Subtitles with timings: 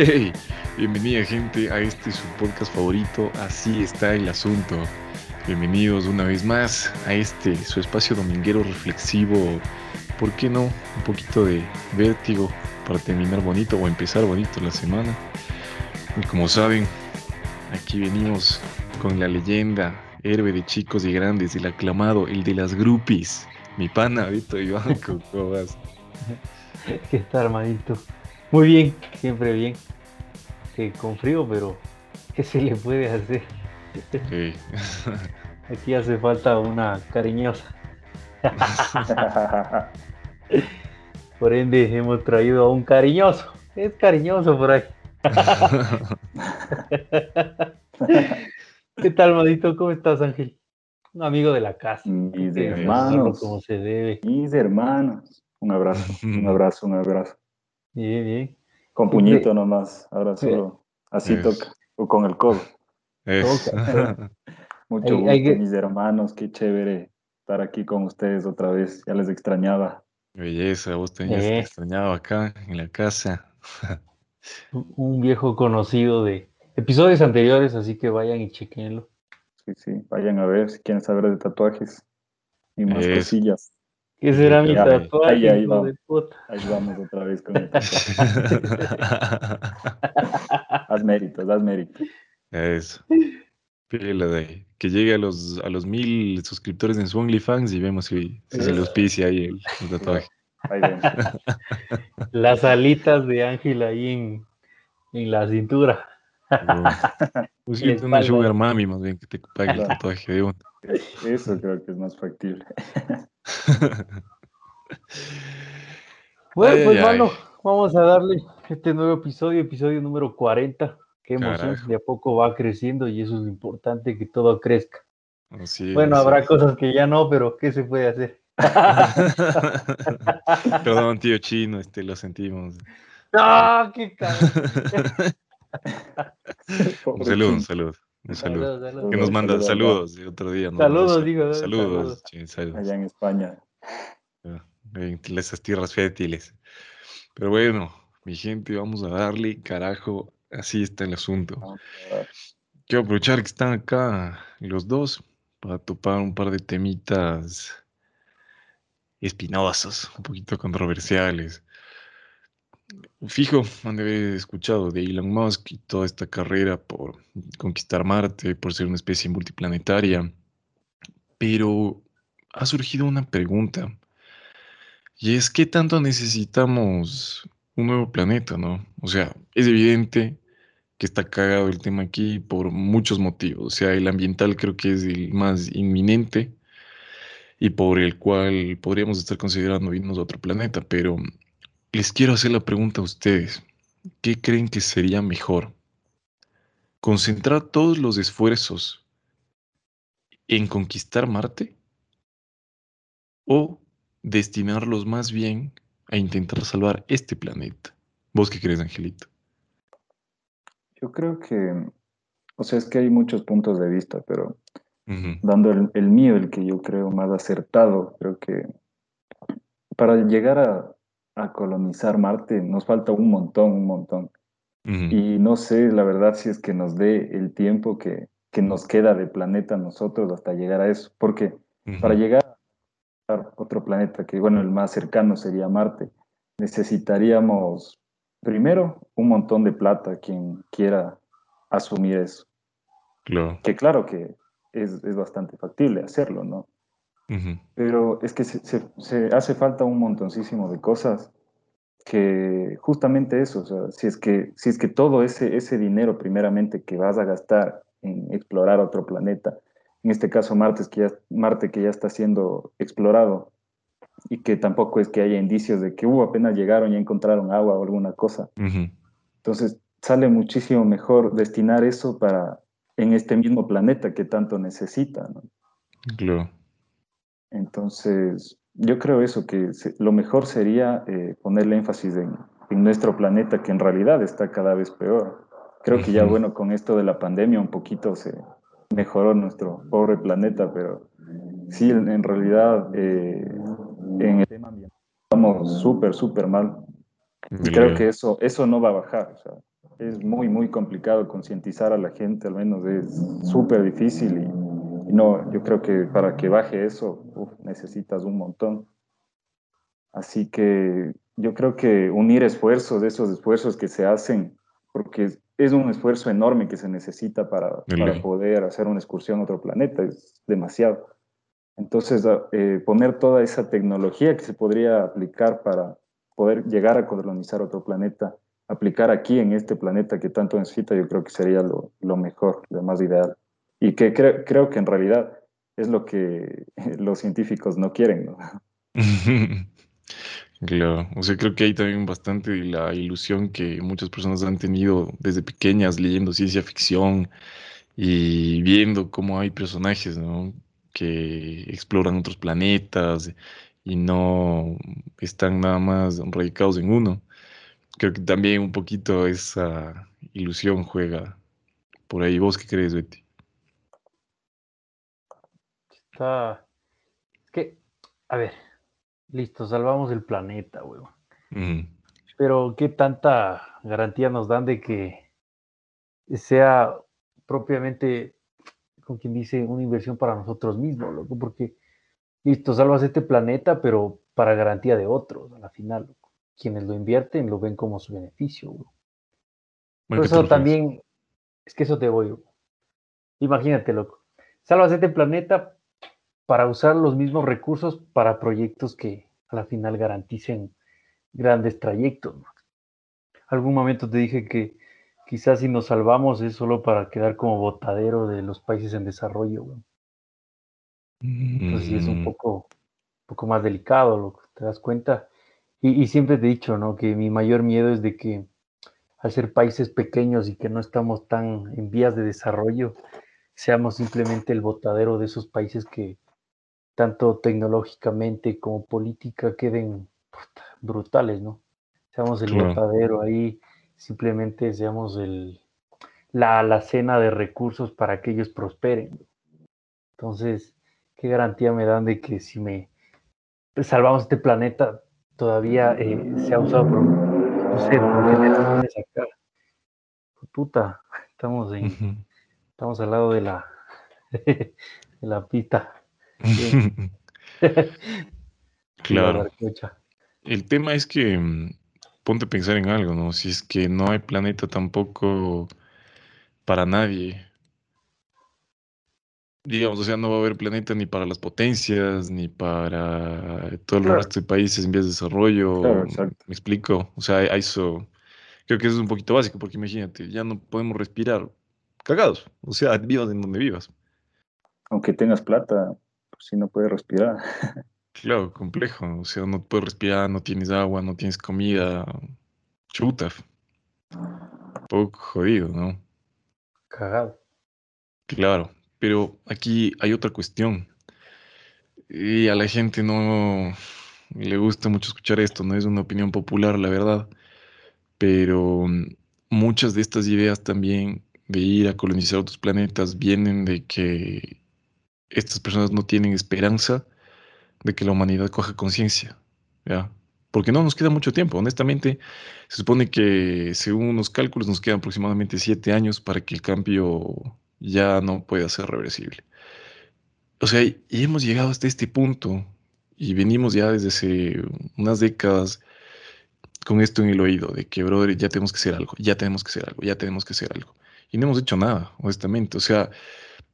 [0.00, 0.32] Hey,
[0.76, 4.76] bienvenida gente a este su podcast favorito, Así está el asunto.
[5.44, 9.60] Bienvenidos una vez más a este su espacio dominguero reflexivo.
[10.20, 10.66] ¿Por qué no?
[10.66, 11.64] Un poquito de
[11.96, 12.48] vértigo
[12.86, 15.12] para terminar bonito o empezar bonito la semana.
[16.16, 16.86] Y como saben,
[17.72, 18.60] aquí venimos
[19.02, 23.48] con la leyenda, héroe de chicos y grandes, el aclamado, el de las groupies.
[23.76, 25.76] Mi pana, Vito Iván, ¿cómo vas?
[27.10, 27.98] ¿Qué tal, hermanito?
[28.50, 29.74] Muy bien, siempre bien.
[30.74, 31.76] Que con frío, pero
[32.34, 33.42] ¿qué se le puede hacer?
[34.10, 34.52] Sí.
[35.70, 37.74] Aquí hace falta una cariñosa.
[41.38, 43.52] Por ende, hemos traído a un cariñoso.
[43.76, 44.82] Es cariñoso por ahí.
[48.96, 49.76] ¿Qué tal, Madito?
[49.76, 50.58] ¿Cómo estás, Ángel?
[51.12, 52.08] Un amigo de la casa.
[52.08, 53.38] Mis hermanos.
[53.38, 54.18] Como se debe.
[54.24, 55.44] Mis hermanos.
[55.60, 57.36] Un abrazo, un abrazo, un abrazo.
[57.98, 58.56] Bien, bien.
[58.92, 60.06] Con puñito nomás.
[60.12, 61.42] Ahora solo así Es.
[61.42, 61.72] toca.
[61.96, 62.60] O con el codo.
[63.24, 63.72] Es-
[64.88, 66.32] Mucho Hay- gusto, hay que- mis hermanos.
[66.32, 69.02] Qué chévere estar aquí con ustedes otra vez.
[69.04, 70.04] Ya les extrañaba.
[70.32, 71.58] Belleza, vos tenías Eh.
[71.58, 73.52] extrañado acá en la casa.
[74.96, 79.08] Un- viejo conocido de episodios anteriores, así que vayan y chequenlo.
[79.64, 79.92] Sí, sí.
[80.08, 82.02] Vayan a ver si quieren saber de tatuajes
[82.76, 83.72] y más cosillas.
[84.20, 85.86] ¿Qué será mi tatuaje, ahí, vamos.
[85.86, 86.36] de puta?
[86.48, 88.14] Ahí vamos otra vez con el tatuaje.
[90.88, 92.06] haz méritos, haz méritos.
[92.50, 93.04] Eso.
[93.88, 94.66] Pila de ahí.
[94.78, 98.60] Que llegue a los, a los mil suscriptores en su OnlyFans y vemos si, si
[98.60, 100.26] se le auspicia ahí el, el tatuaje.
[100.62, 100.80] Ahí.
[102.32, 104.46] Las alitas de Ángel ahí en,
[105.12, 106.04] en la cintura.
[107.64, 110.54] Pues una sugar mami más bien que te pague el tatuaje de uno.
[111.26, 112.64] Eso creo que es más factible.
[116.54, 117.30] Bueno, Ay, pues ay, bueno, ay.
[117.62, 118.36] vamos a darle
[118.68, 120.96] este nuevo episodio, episodio número 40.
[121.22, 121.86] Qué emoción, Carajo.
[121.88, 124.98] de a poco va creciendo y eso es lo importante, que todo crezca.
[125.50, 128.40] Es, Bueno, habrá cosas que ya no, pero ¿qué se puede hacer?
[130.84, 132.76] Perdón, tío chino, este, lo sentimos.
[133.32, 134.38] ¡Ah, qué cagada!
[137.04, 137.92] Un saludo, un saludo.
[138.24, 138.64] Un saludo.
[138.64, 139.10] Saludos, saludos.
[139.10, 140.70] Que nos manda Saludos, saludos de otro día.
[140.70, 141.88] nos Saludos, digo, sal- saludos.
[141.98, 142.76] Saludos, chin, saludos.
[142.78, 143.58] allá en España.
[144.94, 146.54] En esas tierras fértiles.
[147.34, 147.92] Pero bueno,
[148.24, 150.32] mi gente, vamos a darle carajo.
[150.50, 151.60] Así está el asunto.
[152.86, 155.22] Quiero aprovechar que están acá los dos
[155.60, 157.70] para topar un par de temitas
[159.20, 161.62] espinosos, un poquito controversiales.
[163.26, 167.16] Fijo, han haber escuchado de Elon Musk y toda esta carrera por
[167.58, 170.32] conquistar Marte, por ser una especie multiplanetaria.
[171.36, 172.00] Pero
[172.52, 173.92] ha surgido una pregunta.
[175.18, 178.86] Y es, ¿qué tanto necesitamos un nuevo planeta, no?
[179.00, 180.38] O sea, es evidente
[180.96, 183.66] que está cagado el tema aquí por muchos motivos.
[183.66, 186.52] O sea, el ambiental creo que es el más inminente
[187.58, 190.82] y por el cual podríamos estar considerando irnos a otro planeta.
[190.82, 191.16] Pero
[191.92, 193.62] les quiero hacer la pregunta a ustedes.
[194.20, 195.72] ¿Qué creen que sería mejor?
[197.00, 199.06] ¿Concentrar todos los esfuerzos
[200.48, 201.76] en conquistar Marte?
[203.46, 203.80] ¿O
[204.22, 205.72] destinarlos más bien
[206.06, 207.94] a intentar salvar este planeta?
[208.32, 209.26] ¿Vos qué crees, Angelito?
[211.00, 211.90] Yo creo que,
[212.56, 214.58] o sea, es que hay muchos puntos de vista, pero
[215.42, 218.66] dando el, el mío, el que yo creo más acertado, creo que
[219.96, 220.97] para llegar a,
[221.40, 224.30] a colonizar Marte nos falta un montón, un montón.
[224.84, 228.86] Y no sé, la verdad, si es que nos dé el tiempo que, que nos
[228.86, 231.12] queda de planeta a nosotros hasta llegar a eso.
[231.18, 231.54] Porque
[232.00, 232.56] para llegar
[233.28, 236.08] a otro planeta, que bueno, el más cercano sería Marte,
[236.58, 238.00] necesitaríamos
[238.40, 241.18] primero un montón de plata quien quiera
[241.68, 242.46] asumir eso.
[243.24, 243.60] Claro.
[243.62, 244.34] Que claro que
[244.72, 246.66] es, es bastante factible hacerlo, ¿no?
[247.74, 251.30] Pero es que se, se- se hace falta un montoncísimo de cosas
[252.04, 256.16] que justamente eso, o sea, si es que, si es que todo ese, ese dinero
[256.16, 259.58] primeramente que vas a gastar en explorar otro planeta,
[260.02, 263.52] en este caso Marte, que ya, Marte que ya está siendo explorado
[264.30, 267.74] y que tampoco es que haya indicios de que uh, apenas llegaron y encontraron agua
[267.78, 268.48] o alguna cosa.
[269.36, 272.60] Entonces sale muchísimo mejor destinar eso para
[272.96, 275.42] en este mismo planeta que tanto necesita, ¿no?
[276.16, 276.48] Claro.
[277.50, 282.32] Entonces, yo creo eso, que se- lo mejor sería eh, ponerle énfasis en,
[282.70, 285.46] en nuestro planeta, que en realidad está cada vez peor.
[285.84, 288.36] Creo que ya, bueno, con esto de la pandemia un poquito se
[288.94, 291.08] mejoró nuestro pobre planeta, pero
[291.70, 293.46] sí, en, realidad, eh,
[294.18, 294.98] en el tema ambiental
[295.30, 296.76] estamos súper, súper mal.
[297.50, 299.32] Y creo que eso, eso no va a bajar.
[299.34, 299.52] o sea,
[299.98, 304.46] es muy, muy complicado concientizar a la gente, al menos es súper difícil y,
[305.12, 307.24] no, yo creo que para que baje eso
[307.64, 308.86] necesitas un montón.
[310.12, 314.56] Así que yo creo que unir esfuerzos, esos esfuerzos que se hacen,
[314.92, 319.42] porque es un esfuerzo enorme que se necesita para, para poder hacer una excursión a
[319.44, 321.06] otro planeta, es demasiado.
[321.76, 325.96] Entonces, eh, poner toda esa tecnología que se podría aplicar para
[326.34, 331.08] poder llegar a colonizar otro planeta, aplicar aquí en este planeta que tanto necesita, yo
[331.08, 333.36] creo que sería lo, lo mejor, lo más ideal.
[333.80, 335.38] Y que creo que en realidad
[335.76, 336.66] es lo que
[336.98, 338.38] los científicos no quieren, ¿no?
[340.60, 344.58] Claro, o sea, creo que hay también bastante de la ilusión que muchas personas han
[344.58, 347.30] tenido desde pequeñas leyendo ciencia ficción
[347.96, 350.52] y viendo cómo hay personajes, ¿no?
[350.92, 353.32] que exploran otros planetas
[353.84, 354.76] y no
[355.20, 357.22] están nada más radicados en uno.
[357.98, 361.38] Creo que también un poquito esa ilusión juega
[362.08, 362.38] por ahí.
[362.40, 363.27] ¿Vos qué crees, Betty?
[366.18, 366.66] Está...
[367.44, 367.78] Es que,
[368.28, 368.50] a ver,
[369.30, 371.08] listo, salvamos el planeta, weón.
[372.36, 375.30] Pero ¿qué tanta garantía nos dan de que
[376.34, 376.92] sea
[377.46, 378.34] propiamente
[379.04, 381.76] con quien dice una inversión para nosotros mismos, loco, porque
[382.42, 386.32] listo, salvas este planeta, pero para garantía de otros, a la final, loco.
[386.58, 388.74] Quienes lo invierten lo ven como su beneficio,
[390.08, 391.00] Por eso también,
[391.64, 392.36] es que eso te voy,
[393.38, 394.24] Imagínate, loco.
[394.64, 395.77] Salvas este planeta
[396.48, 400.74] para usar los mismos recursos para proyectos que a la final garanticen
[401.34, 402.36] grandes trayectos.
[403.48, 404.74] Algún momento te dije que
[405.26, 409.66] quizás si nos salvamos es solo para quedar como botadero de los países en desarrollo.
[411.20, 412.24] Entonces sí es un mm.
[412.24, 412.66] poco,
[413.26, 415.28] poco más delicado, lo que te das cuenta.
[415.82, 416.96] Y, siempre te he dicho, ¿no?
[416.96, 418.46] Que mi mayor miedo es de que
[419.18, 422.94] al ser países pequeños y que no estamos tan en vías de desarrollo,
[423.54, 426.16] seamos simplemente el botadero de esos países que
[426.98, 430.08] tanto tecnológicamente como política queden
[430.80, 431.60] brutales, ¿no?
[432.10, 433.60] Seamos el botadero ahí
[433.94, 435.60] simplemente seamos el,
[436.32, 439.16] la alacena de recursos para que ellos prosperen.
[440.16, 440.74] Entonces,
[441.14, 442.90] ¿qué garantía me dan de que si me
[443.80, 445.00] salvamos este planeta,
[445.36, 449.24] todavía eh, se ha usado por, no sé, generaciones acá?
[450.50, 452.26] Puta, estamos en,
[452.70, 453.66] estamos al lado de la,
[454.32, 454.74] de
[455.20, 455.46] la
[459.02, 459.48] claro.
[460.44, 461.70] El tema es que mm,
[462.24, 463.32] ponte a pensar en algo, ¿no?
[463.32, 465.68] Si es que no hay planeta tampoco
[466.64, 467.46] para nadie.
[469.64, 474.00] Digamos, o sea, no va a haber planeta ni para las potencias, ni para todo
[474.00, 475.82] el resto de países en vías de desarrollo.
[475.82, 477.12] Me explico.
[477.16, 478.06] O sea, eso,
[478.66, 481.50] creo que eso es un poquito básico, porque imagínate, ya no podemos respirar
[482.04, 482.50] cagados.
[482.62, 483.90] O sea, vivas en donde vivas.
[484.90, 485.94] Aunque tengas plata,
[486.38, 487.36] si no puedes respirar.
[488.12, 489.20] Claro, complejo.
[489.20, 492.04] O sea, no puedes respirar, no tienes agua, no tienes comida.
[492.88, 493.28] Chuta.
[494.88, 496.00] Poco jodido, ¿no?
[496.88, 497.40] Cagado.
[498.26, 500.88] Claro, pero aquí hay otra cuestión.
[502.08, 503.72] Y a la gente no
[504.34, 507.28] le gusta mucho escuchar esto, no es una opinión popular, la verdad.
[508.18, 508.86] Pero
[509.50, 514.60] muchas de estas ideas también de ir a colonizar otros planetas vienen de que
[515.30, 517.06] estas personas no tienen esperanza
[517.84, 519.38] de que la humanidad coja conciencia,
[519.84, 520.10] ¿ya?
[520.50, 522.18] Porque no nos queda mucho tiempo, honestamente,
[522.68, 527.58] se supone que según unos cálculos nos quedan aproximadamente siete años para que el cambio
[527.80, 529.44] ya no pueda ser reversible.
[530.60, 532.66] O sea, y hemos llegado hasta este punto
[533.16, 534.62] y venimos ya desde hace
[534.96, 535.80] unas décadas
[536.84, 539.62] con esto en el oído, de que, brother, ya tenemos que hacer algo, ya tenemos
[539.62, 540.94] que hacer algo, ya tenemos que hacer algo.
[541.30, 542.78] Y no hemos hecho nada, honestamente.
[542.78, 543.10] O sea,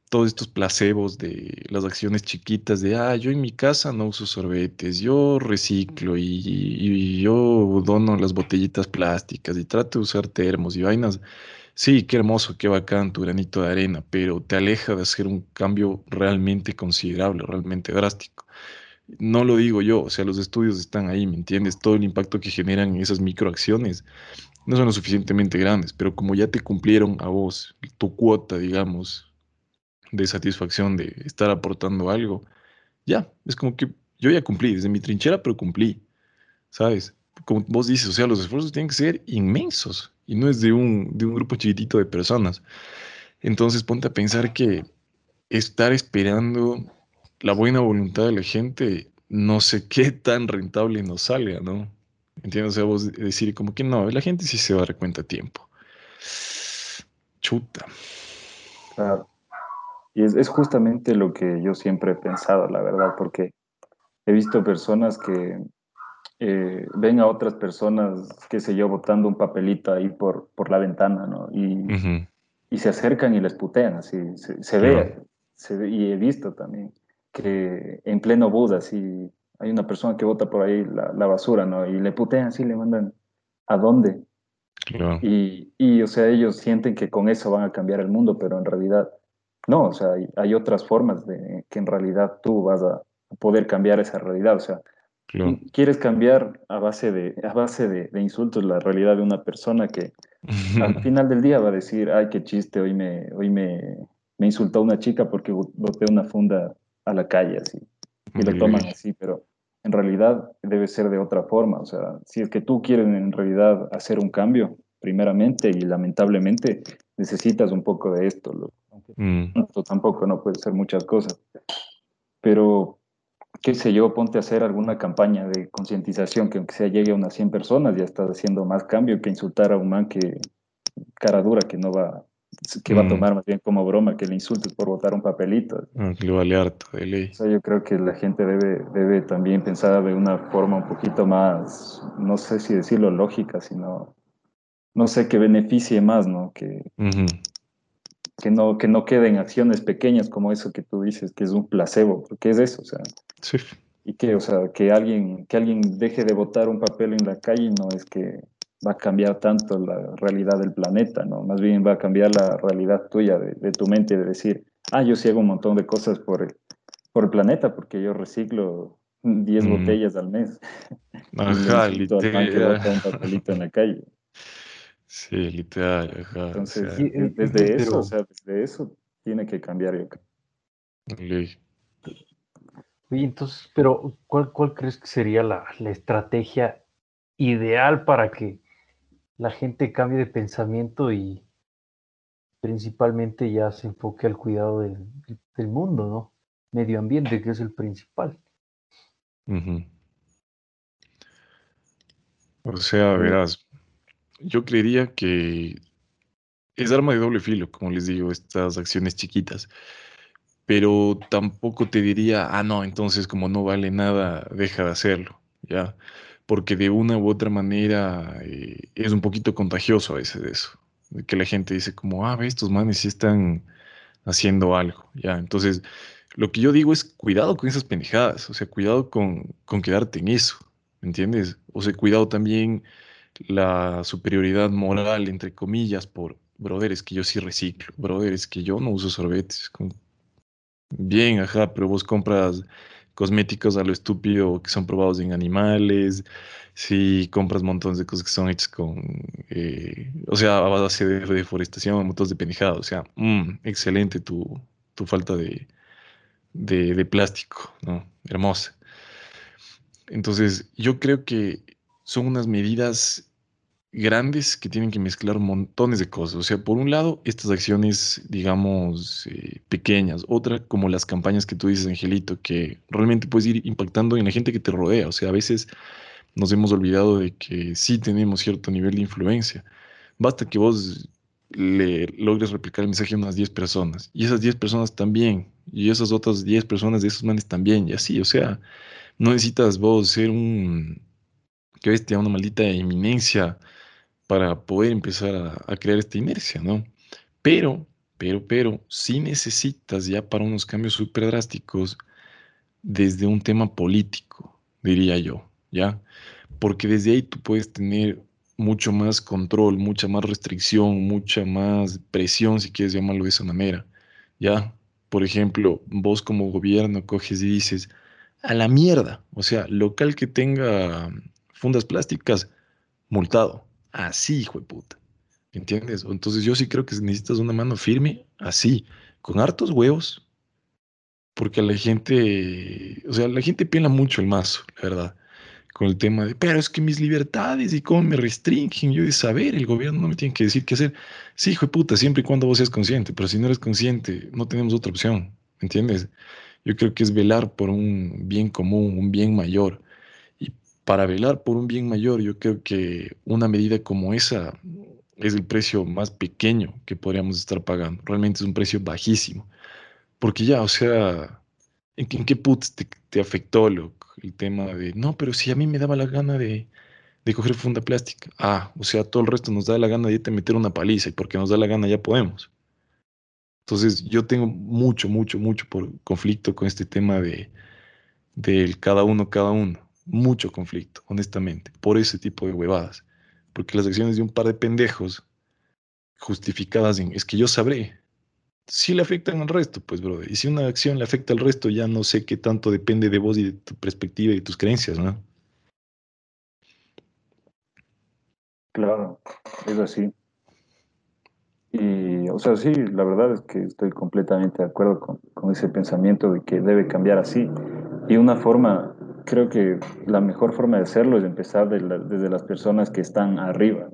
[0.08, 4.26] todos estos placebos de las acciones chiquitas de, ah, yo en mi casa no uso
[4.26, 10.82] sorbetes, yo reciclo y, yo dono las botellitas plásticas y trato de usar termos y
[10.82, 11.20] vainas.
[11.74, 15.42] Sí, qué hermoso, qué bacán tu granito de arena, pero te aleja de hacer un
[15.52, 18.46] cambio realmente considerable, realmente drástico.
[19.18, 21.78] No lo digo yo, o sea, los estudios están ahí, ¿me entiendes?
[21.78, 24.04] Todo el impacto que generan esas microacciones
[24.66, 29.33] no son lo suficientemente grandes, pero como ya te cumplieron a vos tu cuota, digamos,
[30.16, 32.42] de satisfacción de estar aportando algo,
[33.06, 36.02] ya, es como que yo ya cumplí desde mi trinchera, pero cumplí,
[36.70, 37.14] ¿sabes?
[37.44, 40.72] Como vos dices, o sea, los esfuerzos tienen que ser inmensos y no es de
[40.72, 42.62] un, de un grupo chiquitito de personas.
[43.40, 44.84] Entonces ponte a pensar que
[45.50, 46.84] estar esperando
[47.40, 51.90] la buena voluntad de la gente, no sé qué tan rentable nos salga, ¿no?
[52.42, 52.72] ¿Entiendes?
[52.72, 55.20] O sea, vos decir como que no, la gente sí se va a dar cuenta
[55.20, 55.68] a tiempo.
[57.40, 57.86] Chuta.
[58.94, 59.28] Claro.
[60.14, 63.52] Y es, justamente lo que yo siempre he pensado, la verdad, porque
[64.26, 65.58] he visto personas que
[66.38, 70.78] eh, ven a otras personas, qué sé yo, botando un papelito ahí por, por la
[70.78, 71.48] ventana, ¿no?
[71.52, 72.24] Y,
[72.70, 75.16] y se acercan y les putean, así, se, ve,
[75.56, 76.92] se, ve, y he visto también
[77.32, 81.66] que en pleno Buda, así, hay una persona que bota por ahí la, la basura,
[81.66, 81.86] ¿no?
[81.86, 83.12] Y le putean, así, le mandan,
[83.66, 84.22] ¿a dónde?
[85.22, 88.58] Y, y, o sea, ellos sienten que con eso van a cambiar el mundo, pero
[88.58, 89.10] en realidad
[89.66, 93.02] no, o sea, hay, otras formas de que en realidad tú vas a
[93.38, 94.80] poder cambiar esa realidad, o sea,
[95.72, 100.12] quieres cambiar a base, de, a base de, insultos la realidad de una persona que
[100.80, 103.96] al final del día va a decir, ay, qué chiste, hoy me, hoy me,
[104.38, 107.78] me insultó una chica porque boté una funda a la calle, así,
[108.34, 109.44] y lo toman así, pero
[109.82, 113.32] en realidad debe ser de otra forma, o sea, si es que tú quieres en
[113.32, 116.82] realidad hacer un cambio, primeramente, y lamentablemente
[117.18, 118.72] necesitas un poco de esto,
[119.16, 119.52] Mm.
[119.86, 121.38] tampoco no puede ser muchas cosas.
[122.40, 122.98] Pero,
[123.62, 127.14] qué sé yo, ponte a hacer alguna campaña de concientización que aunque sea llegue a
[127.14, 130.40] unas 100 personas, ya estás haciendo más cambio que insultar a un man que
[131.14, 132.24] cara dura que no va
[132.84, 133.08] que va a mm.
[133.08, 135.88] tomar más bien como broma que le insultes por votar un papelito.
[135.96, 137.30] Ah, que le vale harto de ley.
[137.30, 140.88] O sea, yo creo que la gente debe, debe también pensar de una forma un
[140.88, 144.14] poquito más, no sé si decirlo lógica, sino,
[144.94, 146.52] no sé, que beneficie más, ¿no?
[146.54, 146.84] Que,
[148.42, 151.68] que no, que no queden acciones pequeñas como eso que tú dices, que es un
[151.68, 153.00] placebo, porque es eso, o sea.
[153.40, 153.58] Sí.
[154.04, 157.40] Y que, o sea, que alguien, que alguien deje de votar un papel en la
[157.40, 158.40] calle no es que
[158.86, 161.42] va a cambiar tanto la realidad del planeta, ¿no?
[161.42, 165.16] Más bien va a cambiar la realidad tuya, de, tu mente, de decir, ah, yo
[165.16, 166.54] sí hago un montón de cosas por el,
[167.12, 169.70] por el planeta, porque yo reciclo 10 mm.
[169.70, 170.60] botellas al mes.
[171.38, 172.80] Ajá, literal.
[172.86, 174.04] un papelito en la calle.
[175.06, 176.96] Sí, literal, Entonces,
[177.34, 180.22] desde eso, o sea, desde eso tiene que cambiar, yo creo.
[183.10, 186.82] Oye, entonces, pero ¿cuál, cuál crees que sería la, estrategia
[187.36, 188.60] ideal para que
[189.36, 191.44] la gente cambie de pensamiento y
[192.60, 194.98] principalmente ya se enfoque al cuidado del,
[195.68, 196.32] mundo, ¿no?
[196.72, 198.38] Medio ambiente, que es el principal.
[202.62, 203.63] O sea, verás,
[204.40, 205.80] yo creería que
[206.76, 209.68] es arma de doble filo, como les digo, estas acciones chiquitas.
[210.66, 215.96] Pero tampoco te diría, ah, no, entonces como no vale nada, deja de hacerlo, ¿ya?
[216.46, 220.70] Porque de una u otra manera eh, es un poquito contagioso a veces eso,
[221.26, 223.64] que la gente dice como, ah, ve, estos manes sí están
[224.24, 225.38] haciendo algo, ¿ya?
[225.38, 225.82] Entonces,
[226.34, 230.20] lo que yo digo es cuidado con esas pendejadas, o sea, cuidado con, con quedarte
[230.20, 230.56] en eso,
[231.00, 231.58] ¿me entiendes?
[231.72, 232.82] O sea, cuidado también
[233.48, 238.62] la superioridad moral, entre comillas, por, brother, es que yo sí reciclo, brother, es que
[238.62, 239.70] yo no uso sorbetes.
[240.90, 242.62] Bien, ajá, pero vos compras
[243.14, 246.24] cosméticos a lo estúpido que son probados en animales,
[246.74, 249.00] si compras montones de cosas que son hechas con,
[249.50, 254.60] eh, o sea, a base de deforestación, montones de pendejadas, o sea, mm, excelente tu,
[254.94, 255.68] tu falta de,
[256.52, 258.06] de, de plástico, ¿no?
[258.24, 258.76] Hermosa.
[260.08, 261.62] Entonces, yo creo que
[262.04, 263.28] son unas medidas
[263.94, 266.36] grandes que tienen que mezclar montones de cosas.
[266.36, 270.24] O sea, por un lado, estas acciones, digamos, eh, pequeñas.
[270.28, 274.32] Otra, como las campañas que tú dices, Angelito, que realmente puedes ir impactando en la
[274.32, 275.08] gente que te rodea.
[275.08, 275.68] O sea, a veces
[276.34, 279.64] nos hemos olvidado de que sí tenemos cierto nivel de influencia.
[280.18, 281.08] Basta que vos
[281.50, 284.10] le logres replicar el mensaje a unas 10 personas.
[284.12, 285.48] Y esas 10 personas también.
[285.72, 287.88] Y esas otras 10 personas de esos manes también.
[287.88, 288.60] Y así, o sea,
[289.18, 291.00] no necesitas vos ser un
[291.84, 293.58] que bestia, una maldita eminencia
[294.26, 295.34] para poder empezar
[295.66, 296.82] a, crear esta inercia, ¿no?
[297.42, 297.86] Pero,
[298.16, 301.98] pero, pero, sí necesitas ya para unos cambios súper drásticos
[302.82, 306.00] desde un tema político, diría yo, ¿ya?
[306.58, 308.18] Porque desde ahí tú puedes tener
[308.56, 313.84] mucho más control, mucha más restricción, mucha más presión, si quieres llamarlo de esa manera,
[314.40, 314.74] ¿ya?
[315.10, 317.90] Por ejemplo, vos como gobierno coges y dices,
[318.42, 321.12] a la mierda, o sea, local que tenga
[321.54, 322.50] fundas plásticas,
[323.08, 323.66] multado.
[323.92, 324.98] Así, hijo de puta.
[325.52, 326.04] ¿Entiendes?
[326.08, 328.84] Entonces yo sí creo que necesitas una mano firme, así,
[329.22, 330.26] con hartos huevos,
[331.32, 335.16] porque la gente, o sea, la gente pela mucho el mazo, la verdad,
[335.72, 339.12] con el tema de, pero es que mis libertades y cómo me restringen, yo de
[339.12, 340.94] saber, el gobierno no me tiene que decir qué hacer.
[341.36, 344.30] Sí, hijo de puta, siempre y cuando vos seas consciente, pero si no eres consciente,
[344.32, 346.08] no tenemos otra opción, ¿entiendes?
[346.64, 349.83] Yo creo que es velar por un bien común, un bien mayor
[350.84, 354.58] para velar por un bien mayor, yo creo que una medida como esa
[355.16, 358.02] es el precio más pequeño que podríamos estar pagando.
[358.04, 359.48] Realmente es un precio bajísimo.
[360.18, 361.40] Porque ya, o sea,
[361.96, 362.74] ¿en, qué putz
[363.10, 363.92] te, afectó el
[364.36, 366.68] tema de, no, pero si a mí me daba la gana de,
[367.24, 368.30] de coger funda plástica.
[368.38, 371.12] Ah, o sea, todo el resto nos da la gana de meter una paliza y
[371.12, 372.50] porque nos da la gana ya podemos.
[373.66, 377.50] Entonces yo tengo mucho, mucho, mucho por conflicto con este tema de
[378.34, 379.78] del cada uno, cada uno.
[380.06, 383.04] Mucho conflicto, honestamente, por ese tipo de huevadas.
[383.52, 385.24] Porque las acciones de un par de pendejos
[386.18, 387.98] justificadas en, es que yo sabré,
[388.66, 390.30] si le afectan al resto, pues, brother.
[390.30, 393.18] Y si una acción le afecta al resto, ya no sé qué tanto depende de
[393.18, 395.16] vos y de tu perspectiva y de tus creencias, ¿no?
[398.72, 399.20] Claro,
[399.66, 400.12] es así.
[401.70, 406.32] Y, o sea, sí, la verdad es que estoy completamente de acuerdo con, ese pensamiento
[406.32, 407.50] de que debe cambiar así.
[408.08, 408.93] Y una forma,
[409.24, 413.88] creo que la mejor forma de hacerlo es empezar desde las personas que están arriba.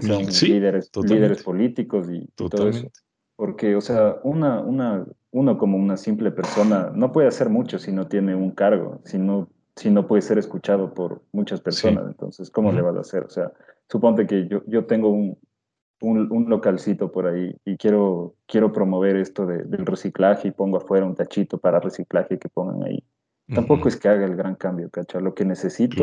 [0.00, 2.88] Son líderes, líderes políticos y, todo eso.
[3.36, 7.92] Porque, o sea, una, una, uno como una simple persona no puede hacer mucho si
[7.92, 12.04] no tiene un cargo, si no, si no puede ser escuchado por muchas personas.
[12.06, 13.24] Entonces, ¿cómo le vas a hacer?
[13.24, 13.52] O sea,
[13.88, 15.38] suponte que yo, yo tengo un,
[16.00, 21.14] un, localcito por ahí y quiero, quiero promover esto del reciclaje y pongo afuera un
[21.14, 23.02] tachito para reciclaje que pongan ahí.
[23.54, 25.22] Tampoco es que haga el gran cambio, ¿cachai?
[25.22, 26.02] Lo que necesito,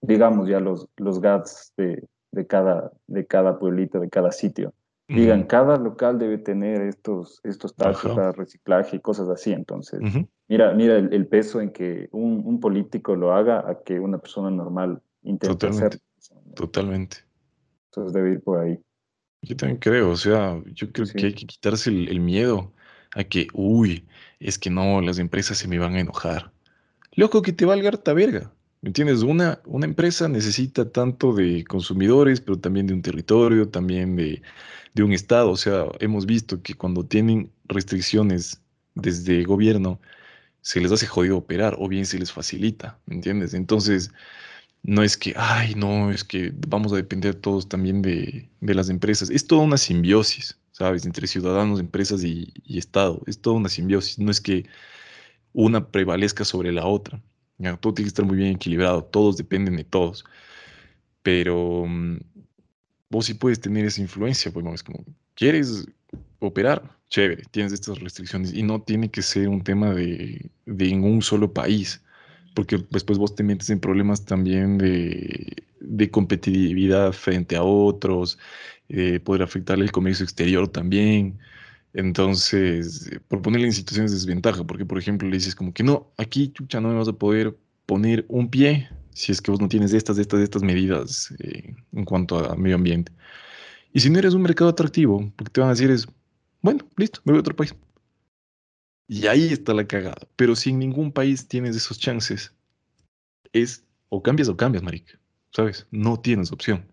[0.00, 4.74] digamos ya los, los GATS de, de, cada, de cada pueblito, de cada sitio,
[5.08, 9.52] digan, cada local debe tener estos, estos tachos para reciclaje y cosas así.
[9.52, 10.00] Entonces,
[10.48, 14.50] mira, mira el, peso en que un, un, político lo haga a que una persona
[14.50, 16.00] normal intente hacerlo.
[16.54, 17.18] Totalmente.
[17.90, 18.78] Entonces debe ir por ahí.
[19.42, 22.72] Yo también creo, o sea, yo creo que hay que quitarse el, miedo
[23.16, 24.04] a que, uy,
[24.40, 26.52] es que no, las empresas se me van a enojar.
[27.12, 28.52] Loco, que te valga harta verga.
[28.82, 29.22] ¿Me entiendes?
[29.22, 34.42] Una, una empresa necesita tanto de consumidores, pero también de un territorio, también de,
[34.94, 35.50] de un estado.
[35.50, 38.60] O sea, hemos visto que cuando tienen restricciones
[38.94, 39.98] desde gobierno,
[40.60, 43.54] se les hace jodido operar o bien se les facilita, ¿me entiendes?
[43.54, 44.10] Entonces,
[44.82, 49.30] no es que, ay, no, es que vamos a depender todos también de, las empresas.
[49.30, 51.06] Es toda una simbiosis, ¿sabes?
[51.06, 53.22] Entre ciudadanos, empresas y, Estado.
[53.26, 54.18] Es toda una simbiosis.
[54.18, 54.66] No es que
[55.54, 57.22] una prevalezca sobre la otra.
[57.80, 59.04] todo tiene que estar muy bien equilibrado.
[59.04, 60.24] Todos dependen de todos.
[61.22, 62.18] Pero mm,
[63.10, 65.86] vos sí puedes tener esa influencia, pues, es como, ¿quieres
[66.40, 66.96] operar?
[67.08, 68.52] Chévere, tienes estas restricciones.
[68.52, 72.02] Y no tiene que ser un tema de, de en un solo país
[72.56, 78.38] porque después vos te metes en problemas también de, competitividad frente a otros,
[78.88, 81.38] eh, poder afectarle el comercio exterior también.
[81.92, 86.10] Entonces, por ponerle en situaciones de desventaja, porque por ejemplo le dices como que no,
[86.16, 89.68] aquí chucha no me vas a poder poner un pie si es que vos no
[89.68, 93.12] tienes estas, estas, estas medidas eh, en cuanto a medio ambiente.
[93.92, 96.06] Y si no eres un mercado atractivo, porque te van a decir es,
[96.62, 97.74] bueno, listo, me voy a otro país.
[99.08, 100.26] Y ahí está la cagada.
[100.36, 102.54] Pero si en ningún país tienes esos chances,
[103.52, 105.18] es o cambias o cambias, marica.
[105.50, 105.86] ¿Sabes?
[105.90, 106.86] No tienes opción.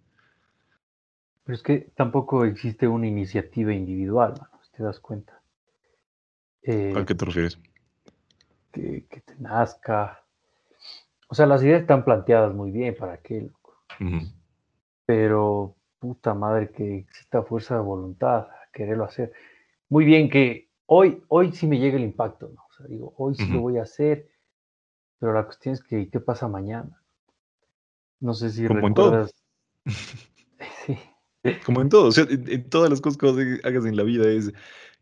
[1.43, 4.35] Pero es que tampoco existe una iniciativa individual,
[4.75, 5.41] te das cuenta.
[6.63, 7.59] Eh, ¿A qué te refieres?
[8.71, 10.23] Que, te nazca.
[11.27, 13.49] O sea, las ideas están planteadas muy bien para qué,
[15.05, 19.33] Pero puta madre que exista fuerza de voluntad a quererlo hacer.
[19.89, 22.61] Muy bien que hoy, hoy sí me llega el impacto, ¿no?
[22.69, 24.29] O sea, digo, hoy sí lo voy a hacer,
[25.19, 27.01] pero la cuestión es que, ¿qué pasa mañana?
[28.19, 29.33] No sé si Como recuerdas.
[29.85, 29.95] En todo.
[30.85, 30.97] sí.
[31.65, 34.53] Como en todo, o sea, en, todas las cosas que hagas en la vida es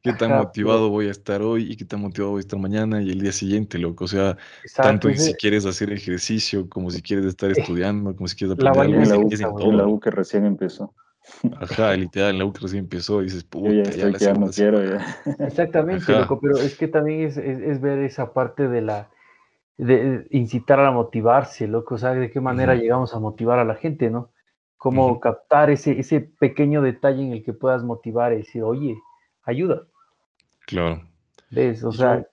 [0.02, 3.02] qué tan motivado voy a estar hoy y qué tan motivado voy a estar mañana
[3.04, 4.06] y el día siguiente, loco.
[4.06, 4.38] O sea,
[4.76, 9.06] tanto si quieres hacer ejercicio, como si quieres estar estudiando, como si quieres aprender algo.
[9.06, 10.96] La, U, es en la U que recién empezó.
[11.60, 14.84] Ajá, literal, la U que recién empezó y dices, puta, ya, estoy, ya, no quiero
[14.84, 15.06] ya.
[15.40, 19.10] Exactamente, loco, pero es que también es, es, ver esa parte de la
[19.78, 23.76] de incitar a motivarse, loco, o sea, de qué manera llegamos a motivar a la
[23.76, 24.30] gente, ¿no?
[24.78, 28.96] Cómo captar ese, ese pequeño detalle en el que puedas motivar y decir, oye,
[29.44, 29.84] ayuda.
[30.68, 31.02] Claro.
[31.50, 31.84] ¿Ves?
[31.84, 32.28] O sea,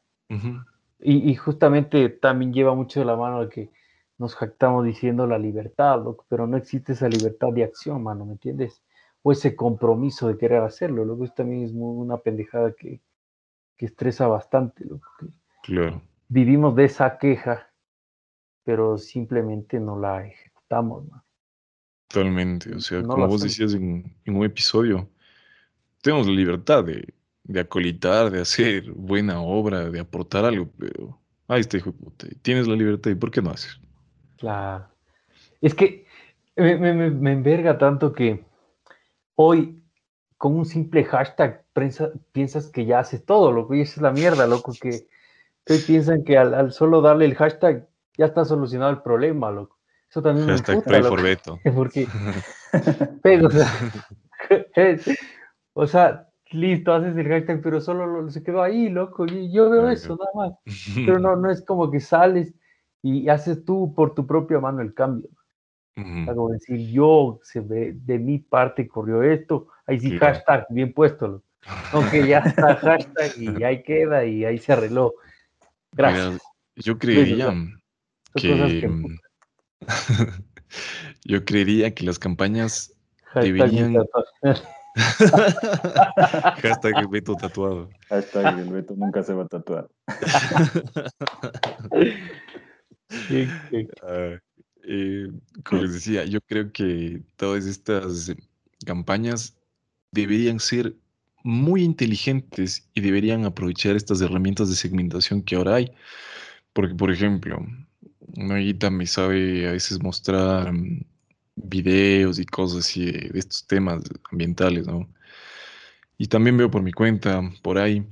[1.01, 3.71] y, y, justamente también lleva mucho de la mano de que
[4.19, 8.83] nos jactamos diciendo la libertad, pero no existe esa libertad de acción, mano, ¿me entiendes?
[9.23, 13.01] O ese compromiso de querer hacerlo, luego también es muy una pendejada que,
[13.77, 14.85] que estresa bastante.
[14.85, 15.07] Loco,
[15.63, 16.03] claro.
[16.29, 17.71] Vivimos de esa queja,
[18.65, 21.25] pero simplemente no la ejecutamos, ¿no?
[22.09, 25.11] Totalmente, o sea, como vos decías en, un episodio,
[26.01, 31.61] tenemos la libertad de, de acolitar, de hacer buena obra, de aportar algo, pero ahí
[31.61, 33.79] está, hijo de puta, tienes la libertad y ¿por qué no haces?
[34.39, 34.87] Claro.
[35.61, 36.07] Es que
[36.57, 38.45] me, me, enverga tanto que
[39.35, 39.83] hoy
[40.37, 41.65] con un simple hashtag
[42.33, 45.07] piensas que ya haces todo, loco, y esa es la mierda, loco, que,
[45.69, 49.79] hoy piensan que al, solo darle el hashtag ya está solucionado el problema, loco.
[50.09, 51.59] Eso también me Hashtag pray for Beto.
[51.75, 52.07] Porque,
[53.23, 53.69] pero, o sea,
[55.75, 59.27] o sea, listo, haces el hashtag, pero solo se quedó ahí, loco.
[59.27, 60.59] Y yo veo eso, nada más.
[60.95, 62.55] Pero no, no es como que sales
[63.03, 65.29] y haces tú por tu propia mano el cambio.
[65.95, 71.43] Como decir, yo, se ve, de mi parte corrió esto, ahí sí, hashtag, bien puesto.
[71.93, 75.15] Aunque ya está hashtag y ahí queda y ahí se arregló.
[75.93, 76.41] Gracias.
[76.77, 77.53] yo creería
[78.37, 79.19] que...
[81.25, 82.95] yo creería que las campañas
[83.35, 83.97] deberían...
[86.63, 87.89] Hashtag el Beto tatuado.
[88.09, 89.89] Hashtag el Beto nunca se va a tatuar.
[93.11, 94.39] Ah,
[94.85, 95.29] eh,
[95.65, 98.35] como les decía, yo creo que todas estas
[98.85, 99.57] campañas
[100.13, 100.95] deberían ser
[101.45, 105.93] muy inteligentes y deberían aprovechar estas herramientas de segmentación que ahora hay.
[106.73, 107.65] Porque, por ejemplo,
[108.37, 110.73] una guita me sabe a veces mostrar
[111.57, 115.09] videos y cosas así de, estos temas ambientales, ¿no?
[116.19, 118.05] Y también veo por mi cuenta, por ahí.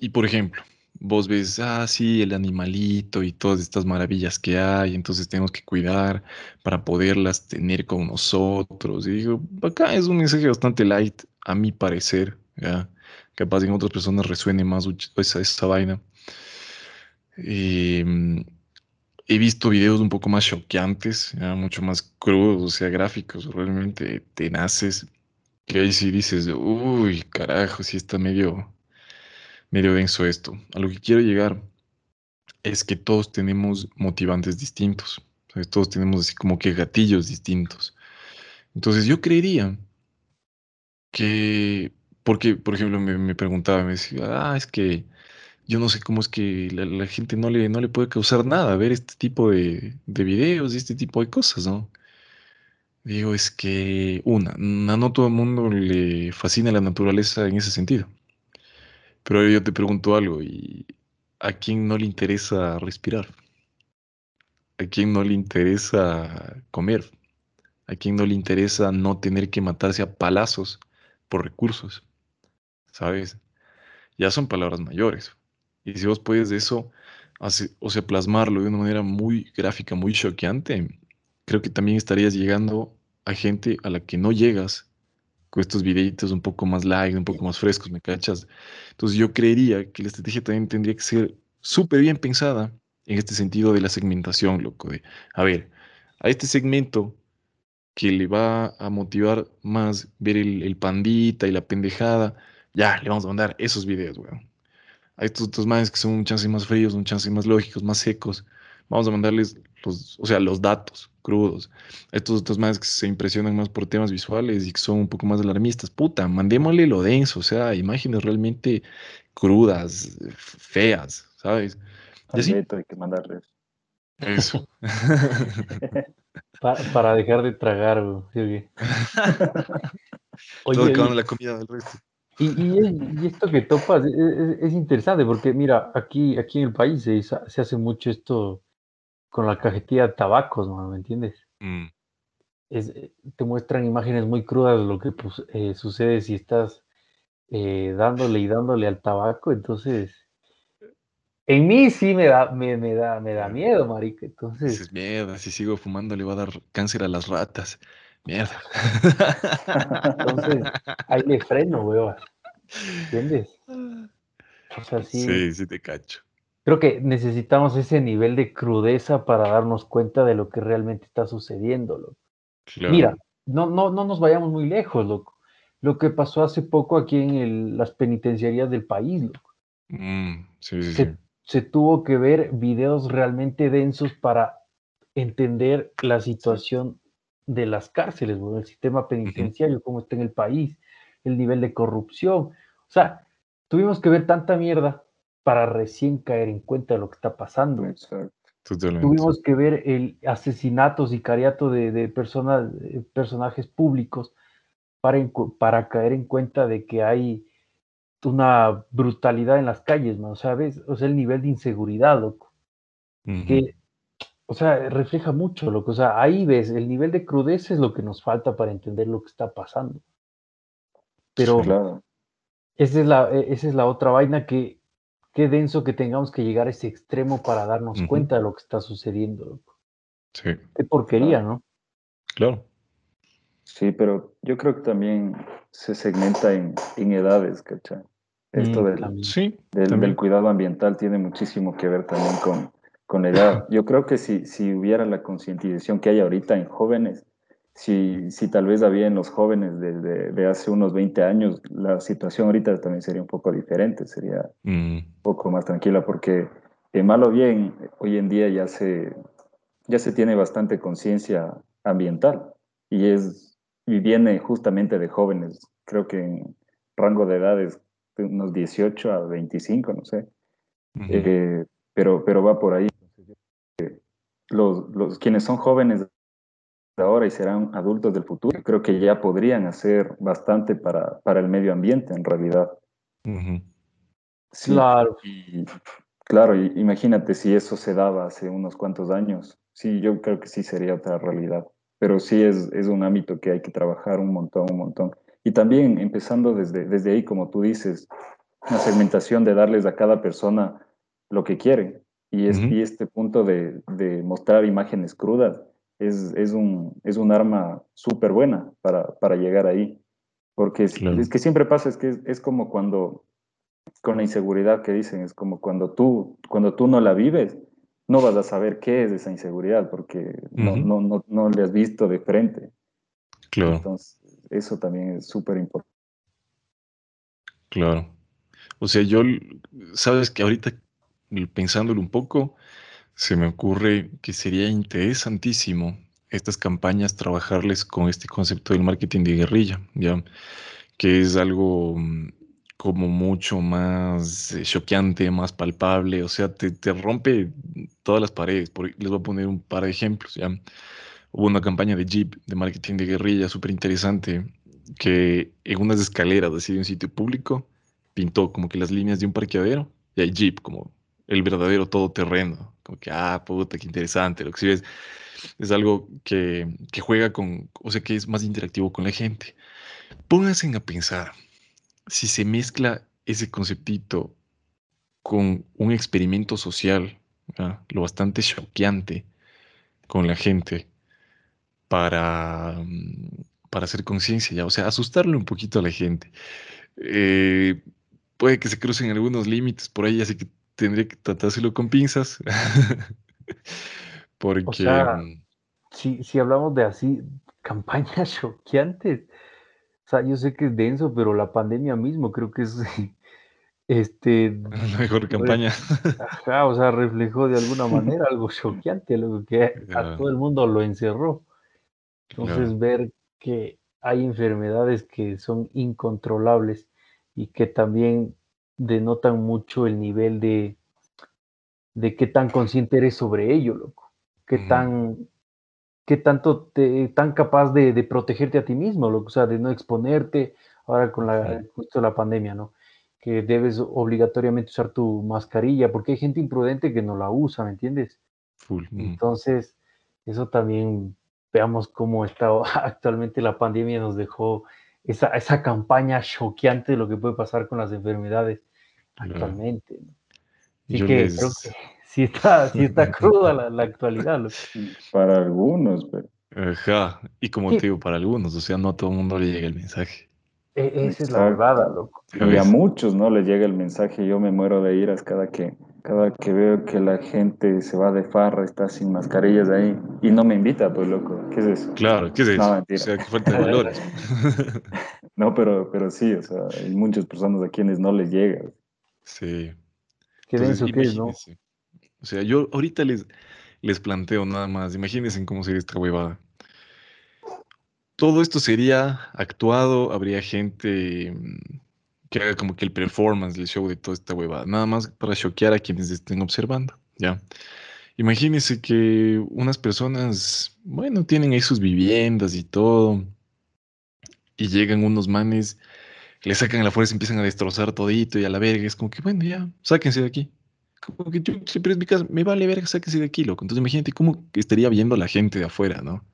[0.00, 0.62] Y por ejemplo,
[1.00, 5.62] vos ves, ah, sí, el animalito y todas estas maravillas que hay, entonces tenemos que
[5.62, 6.22] cuidar
[6.62, 9.06] para poderlas tener con nosotros.
[9.06, 12.88] Y digo, acá es un mensaje bastante light, a mi parecer, ¿ya?
[13.34, 16.00] Capaz en otras personas resuene más esa, esa vaina.
[17.36, 18.44] Em,
[19.28, 25.06] he visto videos un poco más choqueantes, mucho más crudos, o sea, gráficos realmente tenaces,
[25.66, 28.72] que ahí sí dices, uy, carajo, sí está medio,
[29.70, 30.58] medio denso esto.
[30.74, 31.62] A lo que quiero llegar
[32.62, 35.22] es que todos tenemos motivantes distintos,
[35.70, 37.94] todos tenemos así como que gatillos distintos.
[38.74, 39.76] Entonces yo creería
[41.10, 41.92] que,
[42.24, 45.04] porque, por ejemplo, me, preguntaba, me decía, ah, es que
[45.66, 48.76] yo no sé cómo es que la, gente no le, no le puede causar nada
[48.76, 51.90] ver este tipo de, de videos y este tipo de cosas, ¿no?
[53.04, 58.08] Digo, es que, una, no todo el mundo le fascina la naturaleza en ese sentido.
[59.26, 60.86] Pero yo te pregunto algo, ¿y
[61.40, 63.26] a quién no le interesa respirar?
[64.78, 67.10] ¿A quién no le interesa comer?
[67.88, 70.78] ¿A quién no le interesa no tener que matarse a palazos
[71.28, 72.04] por recursos?
[72.92, 73.36] ¿Sabes?
[74.16, 75.36] Ya son palabras mayores.
[75.82, 76.92] Y si vos puedes de eso,
[77.80, 81.00] o sea, plasmarlo de una manera muy gráfica, muy choqueante,
[81.46, 84.85] creo que también estarías llegando a gente a la que no llegas
[85.56, 88.46] con estos videitos un poco más light, un poco más frescos, ¿me cachas?
[88.90, 92.70] Entonces yo creería que la estrategia también tendría que ser súper bien pensada
[93.06, 95.70] en este sentido de la segmentación, loco, de, a ver,
[96.20, 97.16] a este segmento
[97.94, 102.36] que le va a motivar más ver el, el pandita y la pendejada,
[102.74, 104.46] ya, le vamos a mandar esos videos, weón.
[105.16, 107.96] Hay estos otros manes que son un chance más fríos, un chance más lógicos, más
[107.96, 108.44] secos.
[108.90, 111.70] Vamos a mandarles los, o sea, los datos crudos.
[112.12, 115.26] estos otros manes que se impresionan más por temas visuales y que son un poco
[115.26, 115.90] más alarmistas.
[115.90, 118.82] Puta, mandémosle lo denso, o sea, imágenes realmente
[119.34, 121.78] crudas, feas, ¿sabes?
[122.34, 123.42] Y así, hay que mandarles.
[124.18, 124.66] Eso.
[126.60, 128.68] para, dejar de tragar, güey.
[130.64, 131.98] Oye, Todo la comida del resto.
[132.38, 137.60] Y, esto que topas es, interesante porque, mira, aquí, aquí en el país se, se,
[137.60, 138.62] hace mucho esto
[139.28, 140.88] con la cajetilla de tabacos, ¿no?
[140.88, 141.34] ¿me entiendes?
[141.60, 141.86] Mm.
[142.70, 146.82] Es, eh, te muestran imágenes muy crudas de lo que pues, eh, sucede si estás
[147.48, 150.26] eh, dándole y dándole al tabaco, entonces
[151.48, 154.26] en mí sí me da, me, me da, me da miedo, marica.
[154.26, 154.80] Entonces.
[154.80, 157.78] Es miedo, si sigo fumando le va a dar cáncer a las ratas.
[158.24, 158.60] Mierda.
[160.18, 160.64] Entonces,
[161.06, 162.16] ahí le freno, weón.
[163.02, 163.48] ¿Entiendes?
[164.76, 165.20] O sea, sí.
[165.20, 166.25] Sí, sí te cacho.
[166.66, 171.28] Creo que necesitamos ese nivel de crudeza para darnos cuenta de lo que realmente está
[171.28, 172.16] sucediendo, loco.
[172.90, 175.38] Mira, no, no, no nos vayamos muy lejos, loco.
[175.80, 179.52] Lo que pasó hace poco aquí en las penitenciarías del país, loco.
[179.90, 181.10] Mm, sí, sí, se, sí.
[181.42, 184.58] se tuvo que ver videos realmente densos para
[185.14, 186.98] entender la situación
[187.46, 190.76] de las cárceles, el sistema penitenciario, cómo está en el país,
[191.22, 192.38] el nivel de corrupción.
[192.38, 193.24] O sea,
[193.68, 195.04] tuvimos que ver tanta mierda
[195.46, 197.84] para recién caer en cuenta de lo que está pasando.
[198.64, 202.72] Tuvimos que ver el asesinato, sicariato de, de personas,
[203.12, 204.32] personajes públicos
[205.00, 205.24] para,
[205.56, 207.46] para caer en cuenta de que hay
[208.24, 210.34] una brutalidad en las calles, ¿no?
[210.34, 210.82] ¿Sabes?
[210.88, 212.50] O sea, el nivel de inseguridad, loco.
[213.24, 213.76] Que
[214.46, 217.78] o sea, refleja mucho lo que, o sea, ahí ves, el nivel de crudeza es
[217.78, 220.00] lo que nos falta para entender lo que está pasando.
[221.34, 222.02] Pero claro.
[222.74, 224.75] esa, es la, e, esa es la otra vaina que,
[225.36, 228.62] qué denso que tengamos que llegar a ese extremo para darnos cuenta de lo que
[228.62, 229.60] está sucediendo.
[230.32, 230.50] Sí.
[230.74, 231.62] Qué porquería, ¿no?
[232.34, 232.64] Claro.
[233.62, 235.36] Sí, pero yo creo que también
[235.72, 237.98] se segmenta en, en edades, ¿cachai?
[238.50, 242.72] Esto mm, del, sí, del, cuidado ambiental tiene muchísimo que ver también con,
[243.04, 243.66] con la edad.
[243.70, 247.26] Yo creo que si, si hubiera la concientización que hay ahorita en jóvenes,
[247.76, 252.00] si, si tal vez había en los jóvenes de, de, hace unos 20 años, la
[252.00, 254.96] situación ahorita también sería un poco diferente, sería mm.
[254.96, 256.48] un poco más tranquila, porque
[256.94, 259.14] de mal o bien, hoy en día ya se,
[259.88, 261.52] ya se tiene bastante conciencia
[261.84, 262.54] ambiental
[262.88, 266.56] y, es, y viene justamente de jóvenes, creo que en
[266.96, 267.78] rango de edades
[268.16, 270.26] de unos 18 a 25, no sé,
[271.10, 272.88] eh, pero, pero va por ahí.
[274.48, 276.06] Los, los, quienes son jóvenes
[277.02, 281.48] ahora y serán adultos del futuro, creo que ya podrían hacer bastante para, para el
[281.48, 282.70] medio ambiente en realidad.
[284.64, 285.16] claro.
[286.24, 289.58] claro, imagínate si eso se daba hace unos cuantos años.
[289.72, 291.66] Sí, yo creo que sí sería otra realidad.
[291.98, 295.16] Pero sí es, es un ámbito que hay que trabajar un montón, un montón.
[295.44, 298.08] Y también empezando desde, desde ahí, como tú dices,
[298.70, 300.80] la segmentación de darles a cada persona
[301.30, 302.02] lo que quiere.
[302.30, 305.56] Y, es, y este punto de, de mostrar imágenes crudas
[305.98, 310.00] es, es, un, es un arma súper buena para, para, llegar ahí.
[310.54, 313.24] Porque es, que siempre pasa, es que es, como cuando,
[314.02, 317.58] con la inseguridad que dicen, es como cuando tú, cuando tú no la vives,
[318.08, 321.72] no vas a saber qué es esa inseguridad, porque no, no, no, no, le has
[321.72, 322.70] visto de frente.
[323.50, 323.76] Claro.
[323.76, 325.90] Entonces, eso también es súper importante.
[327.68, 328.08] Claro.
[328.78, 329.22] O sea, yo,
[329.94, 330.72] sabes que ahorita
[331.52, 332.54] pensándolo un poco,
[333.16, 335.98] se me ocurre que sería interesantísimo
[336.30, 340.22] estas campañas trabajarles con este concepto del marketing de guerrilla, ¿ya?
[340.98, 342.30] Que es algo mm,
[342.76, 347.50] como mucho más eh, choqueante, más palpable, o sea, te, rompe
[348.02, 348.72] todas las paredes.
[348.98, 350.48] les voy a poner un par de ejemplos, ¿ya?
[351.32, 354.46] Hubo una campaña de Jeep de marketing de guerrilla súper interesante
[354.98, 357.68] que en unas escaleras así de un sitio público
[358.14, 360.92] pintó como que las líneas de un parqueadero y hay Jeep como
[361.26, 362.75] el verdadero todoterreno.
[362.86, 364.44] Como que, ah, puta, qué interesante.
[364.44, 364.84] Lo que sí ves
[365.58, 366.68] es algo que,
[367.00, 369.56] juega con, o sea, que es más interactivo con la gente.
[370.28, 371.32] Pónganse a pensar,
[372.06, 374.36] si se mezcla ese conceptito
[375.22, 377.18] con un experimento social,
[377.88, 379.24] lo bastante choqueante
[380.06, 380.88] con la gente
[381.88, 386.30] para, mm, para hacer conciencia, ya, o sea, asustarle un poquito a la gente.
[386.98, 387.82] Eh,
[388.36, 390.46] puede que se crucen algunos límites por ahí, así que
[390.76, 392.38] tendría que tratárselo con pinzas.
[394.38, 394.84] Porque.
[394.84, 395.42] Mm,
[395.90, 397.22] si, si hablamos de así,
[397.62, 399.24] campañas choqueantes.
[400.06, 402.76] O sea, yo sé que es denso, pero la pandemia mismo creo que es
[403.88, 405.72] este la mejor campaña.
[406.20, 410.66] Ajá, o sea, reflejó de alguna manera algo choqueante, lo que a todo el mundo
[410.66, 411.42] lo encerró.
[412.28, 416.88] Entonces, ver que hay enfermedades que son incontrolables
[417.34, 418.34] y que también
[418.76, 420.76] denotan mucho el nivel de,
[421.94, 424.12] de qué tan consciente eres sobre ello, loco.
[424.46, 425.28] Qué tan,
[426.04, 429.26] qué tanto te, tan capaz de, protegerte a ti mismo, loco.
[429.26, 430.54] O sea, de no exponerte
[430.86, 432.72] ahora con la, justo la pandemia, ¿no?
[433.20, 437.70] Que debes obligatoriamente usar tu mascarilla, porque hay gente imprudente que no la usa, ¿me
[437.70, 438.20] entiendes?
[438.92, 439.74] Entonces,
[440.26, 441.16] eso también
[441.52, 442.48] veamos cómo está
[442.84, 444.64] actualmente la pandemia nos dejó
[445.06, 448.60] esa, esa campaña choqueante de lo que puede pasar con las enfermedades
[449.16, 449.98] actualmente.
[450.88, 451.70] Así que creo que
[452.06, 454.40] sí está, sí está cruda la, la actualidad.
[455.12, 456.28] Para algunos, pero...
[456.54, 459.46] Ajá, y como te digo, para algunos, o sea, no a todo el mundo le
[459.46, 460.28] llega el mensaje.
[460.74, 462.24] E, esa es la verdad, loco.
[462.32, 465.74] Y a muchos no les llega el mensaje, yo me muero de iras cada que,
[466.06, 470.30] cada que veo que la gente se va de farra, está sin mascarillas ahí, y
[470.30, 471.94] no me invita, pues loco, ¿qué es eso?
[471.94, 472.62] Claro, ¿qué es eso?
[472.62, 473.00] No, mentira.
[473.00, 474.00] O sea, que falta de valores.
[475.36, 478.70] no, pero, pero sí, o sea, hay muchas personas a quienes no les llega.
[479.24, 479.72] Sí.
[480.46, 481.26] Qué denso que es, ¿no?
[481.26, 483.26] O sea, yo ahorita les,
[483.82, 486.38] les planteo nada más, imagínense cómo sería esta huevada.
[488.14, 491.80] Todo esto sería actuado, habría gente mm,
[492.30, 495.34] que haga como que el performance del show de toda esta huevada, nada más para
[495.34, 497.40] choquear a quienes estén observando, ¿ya?
[498.16, 503.22] Imagínense que unas personas, bueno, tienen ahí sus viviendas y todo,
[504.56, 505.78] y llegan unos manes
[506.46, 508.86] le sacan la fuerza y empiezan a destrozar todito y a la verga.
[508.86, 510.50] Es como que, bueno, ya, sáquense de aquí.
[511.00, 513.64] como que yo siempre en mi casa, me vale verga, sáquese de aquí, loco.
[513.64, 516.24] Entonces imagínate cómo estaría viendo la gente de afuera, ¿no?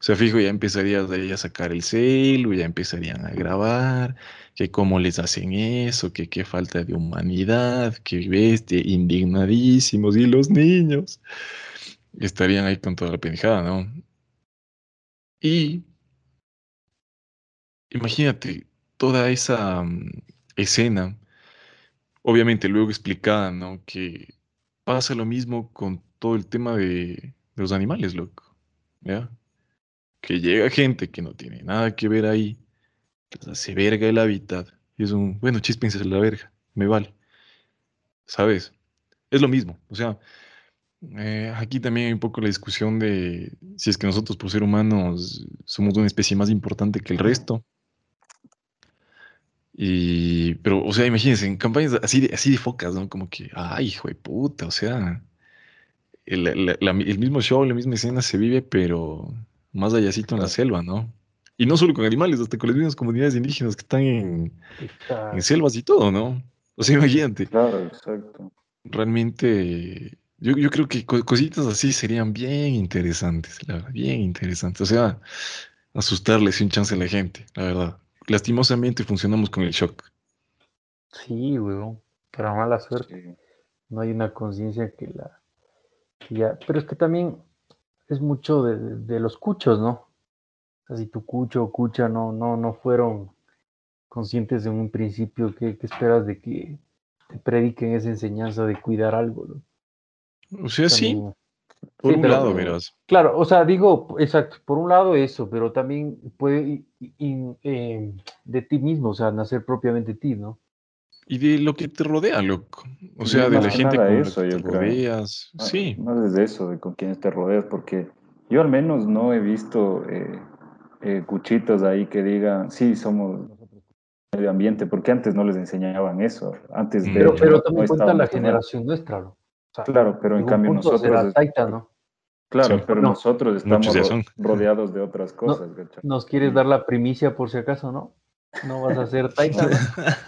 [0.00, 4.14] Sea, fijo, ya empezarías a sacar el celu, ya empezarían a grabar,
[4.54, 10.50] que cómo les hacen eso, que qué falta de humanidad, que bestia, indignadísimos, y los
[10.50, 11.20] niños
[12.20, 13.92] estarían ahí con toda la pendejada, ¿no?
[15.40, 15.84] Y
[17.90, 20.10] imagínate toda esa mm,
[20.56, 21.18] escena,
[22.22, 23.82] obviamente luego explicada, ¿no?
[23.86, 24.34] Que
[24.84, 28.56] pasa lo mismo con todo el tema de, los animales, loco,
[29.00, 29.30] ¿ya?
[30.20, 32.58] Que llega gente que no tiene nada que ver ahí,
[33.40, 37.14] se hace verga el hábitat, y es un, bueno, chispense la verga, me vale,
[38.26, 38.72] ¿sabes?
[39.30, 40.18] Es lo mismo, o sea,
[41.16, 44.62] eh, aquí también hay un poco la discusión de si es que nosotros por ser
[44.62, 47.64] humanos somos una especie más importante que el resto.
[49.80, 53.08] Y, pero, o sea, imagínense, en campañas así de, así de focas, ¿no?
[53.08, 55.22] Como que, ay, hijo de puta, o sea,
[56.26, 59.32] el, el mismo show, la misma escena se vive, pero
[59.78, 61.12] más allácito en la selva, ¿no?
[61.56, 64.52] Y no solo con animales, hasta con las mismas comunidades indígenas que están en,
[65.32, 66.42] en selvas y todo, ¿no?
[66.76, 67.46] O sea, imagínate.
[67.46, 68.52] Claro, exacto.
[68.84, 74.80] Realmente yo, yo creo que cositas así serían bien interesantes, la verdad, bien interesantes.
[74.82, 75.20] O sea,
[75.94, 77.98] asustarles un chance a la gente, la verdad.
[78.28, 80.04] Lastimosamente funcionamos con el shock.
[81.12, 82.00] Sí, weón.
[82.30, 83.36] Para mala suerte.
[83.88, 85.40] No hay una conciencia que la.
[86.30, 86.56] ya.
[86.66, 87.36] Pero es que también
[88.08, 90.08] es mucho de, los cuchos, ¿no?
[90.84, 93.30] O sea, si tu cucho o cucha no, no, no fueron
[94.08, 96.78] conscientes en un principio, ¿qué, qué esperas de que
[97.28, 99.46] te prediquen esa enseñanza de cuidar algo?
[99.46, 100.64] ¿no?
[100.64, 101.20] O sea, sí.
[101.96, 102.96] Por un lado, verás.
[103.06, 106.82] Claro, o sea, digo, exacto, por un lado eso, pero también puede
[107.18, 110.58] em, de ti mismo, o sea, nacer propiamente ti, ¿no?
[111.28, 112.84] Y de lo que te rodea, loco.
[113.18, 115.50] O sea, de la gente con eso, que te rodeas.
[115.58, 115.96] sí.
[115.98, 118.08] Más desde eso, de con quienes te rodeas, porque
[118.48, 120.40] yo al menos no he visto eh,
[121.02, 123.50] eh, cuchitos ahí que digan, sí, somos
[124.34, 126.52] medio ambiente, porque antes no les enseñaban eso.
[126.72, 129.36] Antes de pero, pero también cuenta la generación nuestra, ¿no?
[129.84, 131.32] claro, pero en cambio nosotros...
[132.50, 133.94] Claro, pero nosotros estamos
[134.38, 135.68] rodeados de otras cosas.
[136.02, 138.14] ¿Nos quieres dar la primicia por si acaso, no?
[138.66, 139.68] No vas a ser taita.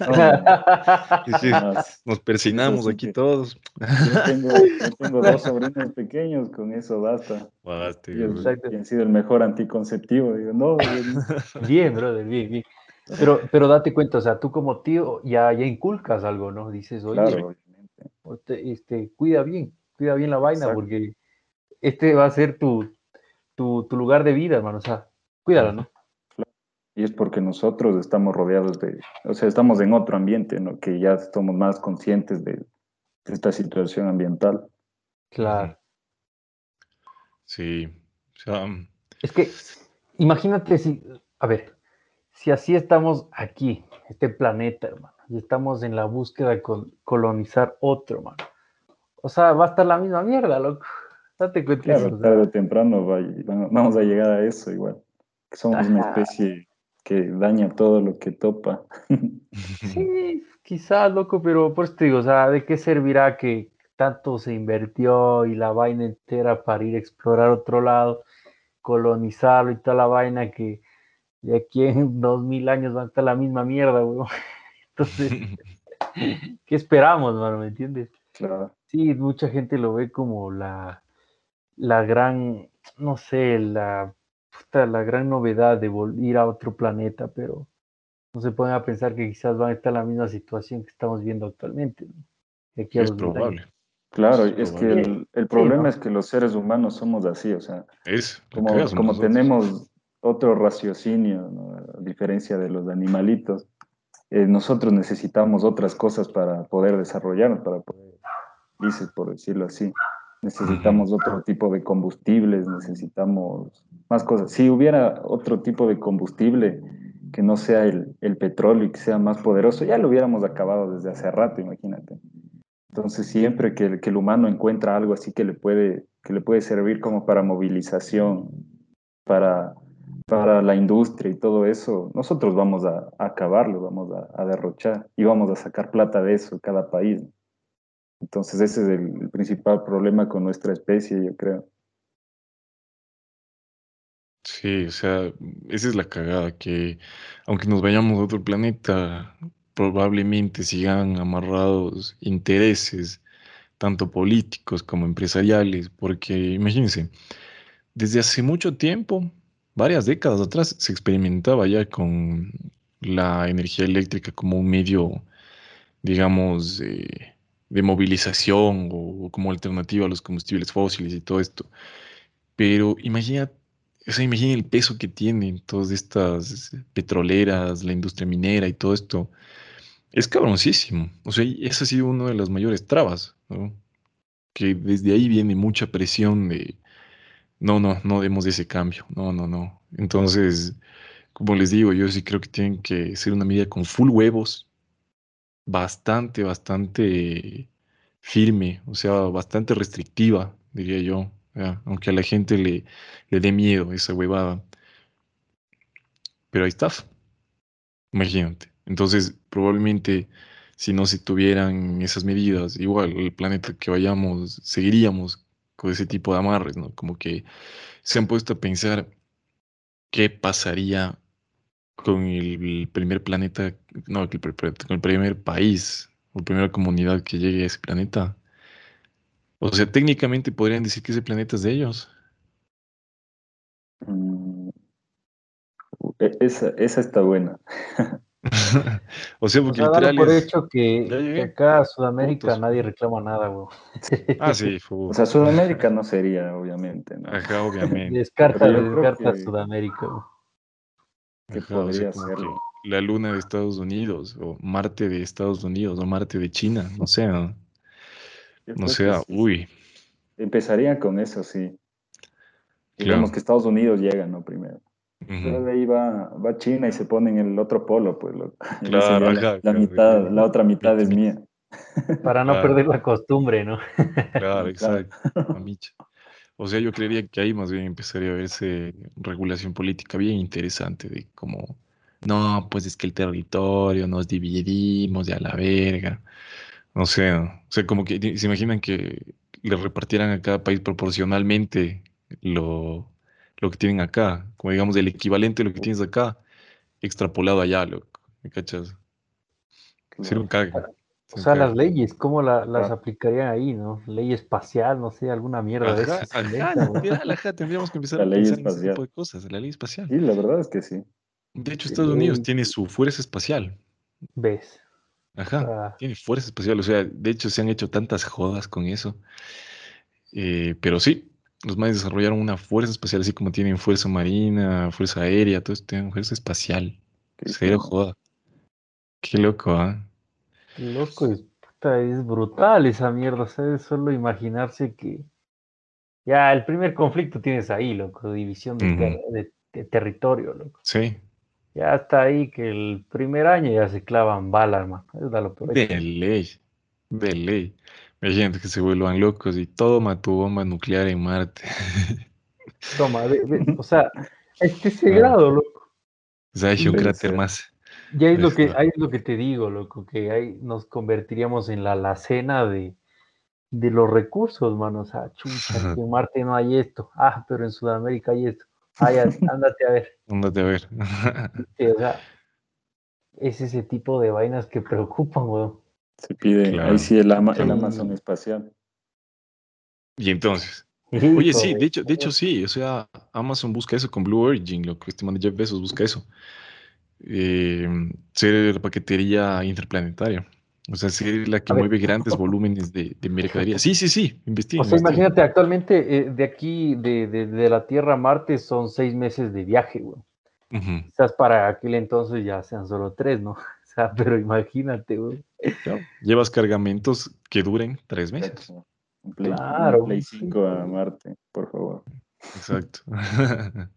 [2.05, 3.59] nos persinamos aquí todos.
[3.79, 4.49] Yo tengo,
[5.23, 7.49] dos sobrinos pequeños, con eso basta.
[7.63, 8.13] Basta.
[8.13, 10.35] Y, han sido el mejor anticonceptivo.
[10.35, 10.77] Digo, no,
[11.67, 12.65] bien, brother, bien, bien.
[13.19, 16.71] Pero, pero date cuenta, o sea, tú como tío ya, ya inculcas algo, ¿no?
[16.71, 17.45] Dices, oye,
[18.49, 21.15] este, cuida bien, cuida bien la vaina, porque
[21.81, 22.95] este va a ser tu,
[23.57, 24.79] tu, lugar de vida, hermano.
[24.79, 25.09] O sea,
[25.43, 25.90] cuídala, ¿no?
[26.95, 30.79] Y es porque nosotros estamos rodeados de, o sea, estamos en otro ambiente, ¿no?
[30.79, 32.65] Que ya estamos más conscientes de,
[33.27, 34.67] esta situación ambiental.
[35.31, 35.79] Claro.
[37.45, 37.89] Sí.
[38.47, 38.89] Mm.
[39.23, 39.49] Es que,
[40.19, 41.03] imagínate si,
[41.39, 41.77] a ver,
[42.33, 46.63] si así estamos aquí, este planeta, hermano y estamos en la búsqueda de
[47.05, 48.37] colonizar otro, mano.
[49.23, 50.85] O sea, va a estar la misma mierda, loco.
[51.39, 51.85] Date cuenta.
[51.85, 53.07] Claro, tarde o temprano
[53.71, 54.97] vamos a llegar a eso igual.
[55.53, 56.69] Somos una especie
[57.11, 58.83] que daña todo lo que topa.
[59.53, 64.39] Sí, quizás, loco, pero por eso te digo, o sea, ¿de qué servirá que tanto
[64.39, 68.23] se invirtió y la vaina entera para ir a explorar otro lado,
[68.81, 70.83] colonizarlo y toda la vaina que
[71.43, 74.29] de aquí en dos mil años va a estar la misma mierda, weón?
[74.91, 75.33] Entonces,
[76.65, 77.59] ¿qué esperamos, mano?
[77.59, 78.09] ¿Me entiendes?
[78.31, 78.73] Claro.
[78.87, 81.03] Sí, mucha gente lo ve como la,
[81.77, 82.69] la gran,
[82.99, 84.15] no sé, la,
[84.73, 87.67] la gran novedad de ir a otro planeta, pero
[88.33, 90.91] no se pueden a pensar que quizás van a estar en la misma situación que
[90.91, 92.07] estamos viendo actualmente.
[92.77, 93.65] es probable.
[94.13, 98.43] Claro, es, que el, problema es que los seres humanos somos así, o sea, es,
[98.53, 99.89] como, como tenemos
[100.21, 101.49] otro raciocinio,
[101.97, 103.69] a diferencia de los animalitos,
[104.31, 108.15] eh, nosotros necesitamos otras cosas para poder desarrollarnos, para poder,
[108.81, 109.93] dices, por decirlo así.
[110.43, 114.51] Necesitamos otro tipo de combustibles, necesitamos más cosas.
[114.51, 116.83] Si hubiera otro tipo de combustible
[117.33, 120.95] que no sea el, el petróleo y que sea más poderoso, ya lo hubiéramos acabado
[120.95, 122.19] desde hace rato, imagínate.
[122.89, 126.61] Entonces, siempre que, que, el humano encuentra algo así que le puede, que le puede
[126.61, 128.49] servir como para movilización,
[129.25, 129.75] para
[130.31, 135.51] para la industria y todo eso, nosotros vamos a, acabarlo, vamos a, derrochar y vamos
[135.51, 137.27] a sacar plata de eso cada país.
[138.21, 141.69] Entonces ese es el, principal problema con nuestra especie, yo creo.
[144.45, 145.33] Sí, o sea,
[145.69, 146.99] esa es la cagada, que
[147.47, 149.37] aunque nos vayamos a otro planeta,
[149.75, 153.21] probablemente sigan amarrados intereses
[153.79, 157.11] tanto políticos como empresariales, porque imagínense,
[157.95, 159.31] desde hace mucho tiempo,
[159.75, 162.53] varias décadas atrás, se experimentaba ya con
[163.01, 165.23] la energía eléctrica como un medio,
[166.03, 166.83] digamos,
[167.71, 171.67] de movilización o, como alternativa a los combustibles fósiles y todo esto.
[172.57, 173.51] Pero imagina,
[174.07, 178.95] o sea, imagina el peso que tienen todas estas petroleras, la industria minera y todo
[178.95, 179.31] esto.
[180.13, 181.11] Es cabroncísimo.
[181.25, 183.37] O sea, esa ha sido una de las mayores trabas.
[184.53, 186.77] Que desde ahí viene mucha presión de,
[187.61, 189.07] no, no, no demos ese cambio.
[189.15, 189.81] No, no, no.
[189.97, 190.75] Entonces,
[191.33, 194.69] como les digo, yo sí creo que tienen que ser una medida con full huevos,
[195.67, 197.69] bastante, bastante
[198.21, 201.31] firme, o sea, bastante restrictiva, diría yo,
[201.85, 202.85] aunque a la gente le,
[203.31, 204.63] le dé miedo esa huevada.
[206.51, 206.89] Pero ahí está,
[208.13, 208.71] imagínate.
[208.87, 210.29] Entonces, probablemente
[210.77, 215.45] si no se tuvieran esas medidas, igual el planeta que vayamos, seguiríamos
[215.77, 216.95] con ese tipo de amarres, ¿no?
[216.95, 217.45] Como que
[218.03, 219.09] se han puesto a pensar
[220.11, 221.20] qué pasaría
[222.03, 223.75] con el, primer planeta,
[224.07, 228.37] no, con el primer país o primera comunidad que llegue a ese planeta.
[229.59, 232.09] O sea, técnicamente podrían decir que ese planeta es de ellos.
[234.07, 234.71] Mm,
[236.19, 237.59] e, esa, esa está buena.
[239.41, 243.67] o sea, porque literal por hecho que, acá Sudamérica nadie reclama nada, güey.
[244.41, 244.79] ah, sí.
[244.91, 247.17] O sea, Sudamérica no sería, obviamente.
[247.27, 248.19] Acá, obviamente.
[248.19, 250.23] Descarta, descarta Sudamérica, güey.
[251.53, 252.37] Que podría ser.
[252.85, 257.07] La luna de Estados Unidos, o Marte de Estados Unidos, o Marte de China, no
[257.07, 257.55] sé, no,
[258.67, 259.69] no sea, uy.
[260.39, 261.77] Empezaría con eso, sí.
[262.97, 264.43] Digamos que Estados Unidos llega, ¿no?
[264.43, 264.81] Primero.
[265.27, 268.35] Pero de ahí va, va China y se pone en el otro polo, pues.
[268.83, 271.39] claro, la, mitad, la otra mitad es mía.
[272.23, 273.79] Para no perder la costumbre, ¿no?
[274.33, 275.15] Claro, exacto.
[276.63, 281.09] O sea, yo creería que ahí más bien empezaría a verse regulación política bien interesante
[281.09, 281.79] de cómo,
[282.27, 286.21] no, pues es que el territorio nos dividimos de a la verga.
[286.95, 292.03] No sé, o sea, como que se imaginan que le repartieran a cada país proporcionalmente
[292.43, 293.11] lo,
[293.57, 296.37] lo que tienen acá, como digamos el equivalente de lo que tienes acá,
[297.01, 298.95] extrapolado allá, loco, ¿me cachas?
[300.21, 300.73] Ser un cague.
[301.33, 304.03] O sea, las leyes, ¿cómo las aplicarían ahí, no?
[304.07, 306.35] Ley espacial, no sé, alguna mierda de esas.
[306.35, 310.09] Ajá, tendríamos que empezar a pensar en ese tipo de cosas, la ley espacial.
[310.09, 311.05] Sí, la verdad es que sí.
[311.55, 313.77] De hecho, Estados Unidos tiene su fuerza espacial.
[314.35, 314.81] ¿Ves?
[315.37, 315.97] Ajá, ah.
[315.99, 319.17] tiene fuerza espacial, o sea, de hecho se han hecho tantas jodas con eso.
[320.33, 321.31] Eh, pero sí,
[321.65, 325.87] los más desarrollaron una fuerza espacial, así como tienen fuerza marina, fuerza aérea, todo esto
[325.87, 326.99] tienen fuerza espacial.
[327.47, 328.15] Cero joda.
[329.21, 330.10] Qué loco, ¿ah?
[330.79, 331.45] Loco, es,
[331.83, 333.83] es brutal esa mierda, ¿sabes?
[333.83, 335.25] Solo imaginarse que
[336.25, 339.53] ya el primer conflicto tienes ahí, loco, división de,
[339.91, 340.81] territorio, loco.
[340.83, 341.17] Sí.
[341.75, 345.03] Ya está ahí que el primer año ya se clavan balas, man.
[345.15, 346.49] Es lo De ley,
[347.09, 347.77] de ley.
[348.21, 351.63] Hay gente que se vuelvan locos y toma tu bomba nuclear en Marte.
[352.97, 353.25] Toma,
[353.79, 354.11] o sea,
[354.61, 355.91] es que ese grado, loco.
[356.55, 357.73] O sea, hay un cráter más.
[358.17, 361.69] Ya es lo que, ahí es lo que te digo, loco, que ahí nos convertiríamos
[361.69, 362.95] en la alacena de,
[363.71, 365.01] de los recursos, mano.
[365.01, 367.11] O sea, chucha, en Marte no hay esto.
[367.15, 368.65] Ah, pero en Sudamérica hay esto.
[368.99, 369.11] Ah,
[369.53, 370.09] ándate a ver.
[370.29, 370.89] Ándate a ver.
[370.93, 372.21] o sea,
[373.39, 375.81] es ese tipo de vainas que preocupan, weón.
[376.19, 378.73] Se pide, ahí sí el, Amazon espacial.
[380.19, 380.87] Y entonces.
[381.13, 384.87] Oye, sí, de hecho, de hecho sí, o sea, Amazon busca eso con Blue Origin,
[384.87, 386.25] lo que este man de Jeff Bezos busca eso.
[387.25, 387.89] Eh,
[388.33, 390.47] ser paquetería interplanetaria.
[390.91, 393.79] O sea, ser la que mueve grandes volúmenes de, mercadería.
[393.79, 394.83] Sí, sí, sí, investiga.
[394.83, 399.15] O sea, imagínate, actualmente eh, de aquí, de, de, la Tierra a Marte, son seis
[399.15, 400.21] meses de viaje, güey.
[400.71, 403.57] Quizás para aquel entonces ya sean solo tres, ¿no?
[403.91, 405.45] O sea, pero imagínate, güey.
[406.23, 408.73] Llevas cargamentos que duren tres meses.
[409.35, 410.05] claro.
[410.05, 412.05] Play 5 a Marte, por favor.
[412.55, 413.01] Exacto.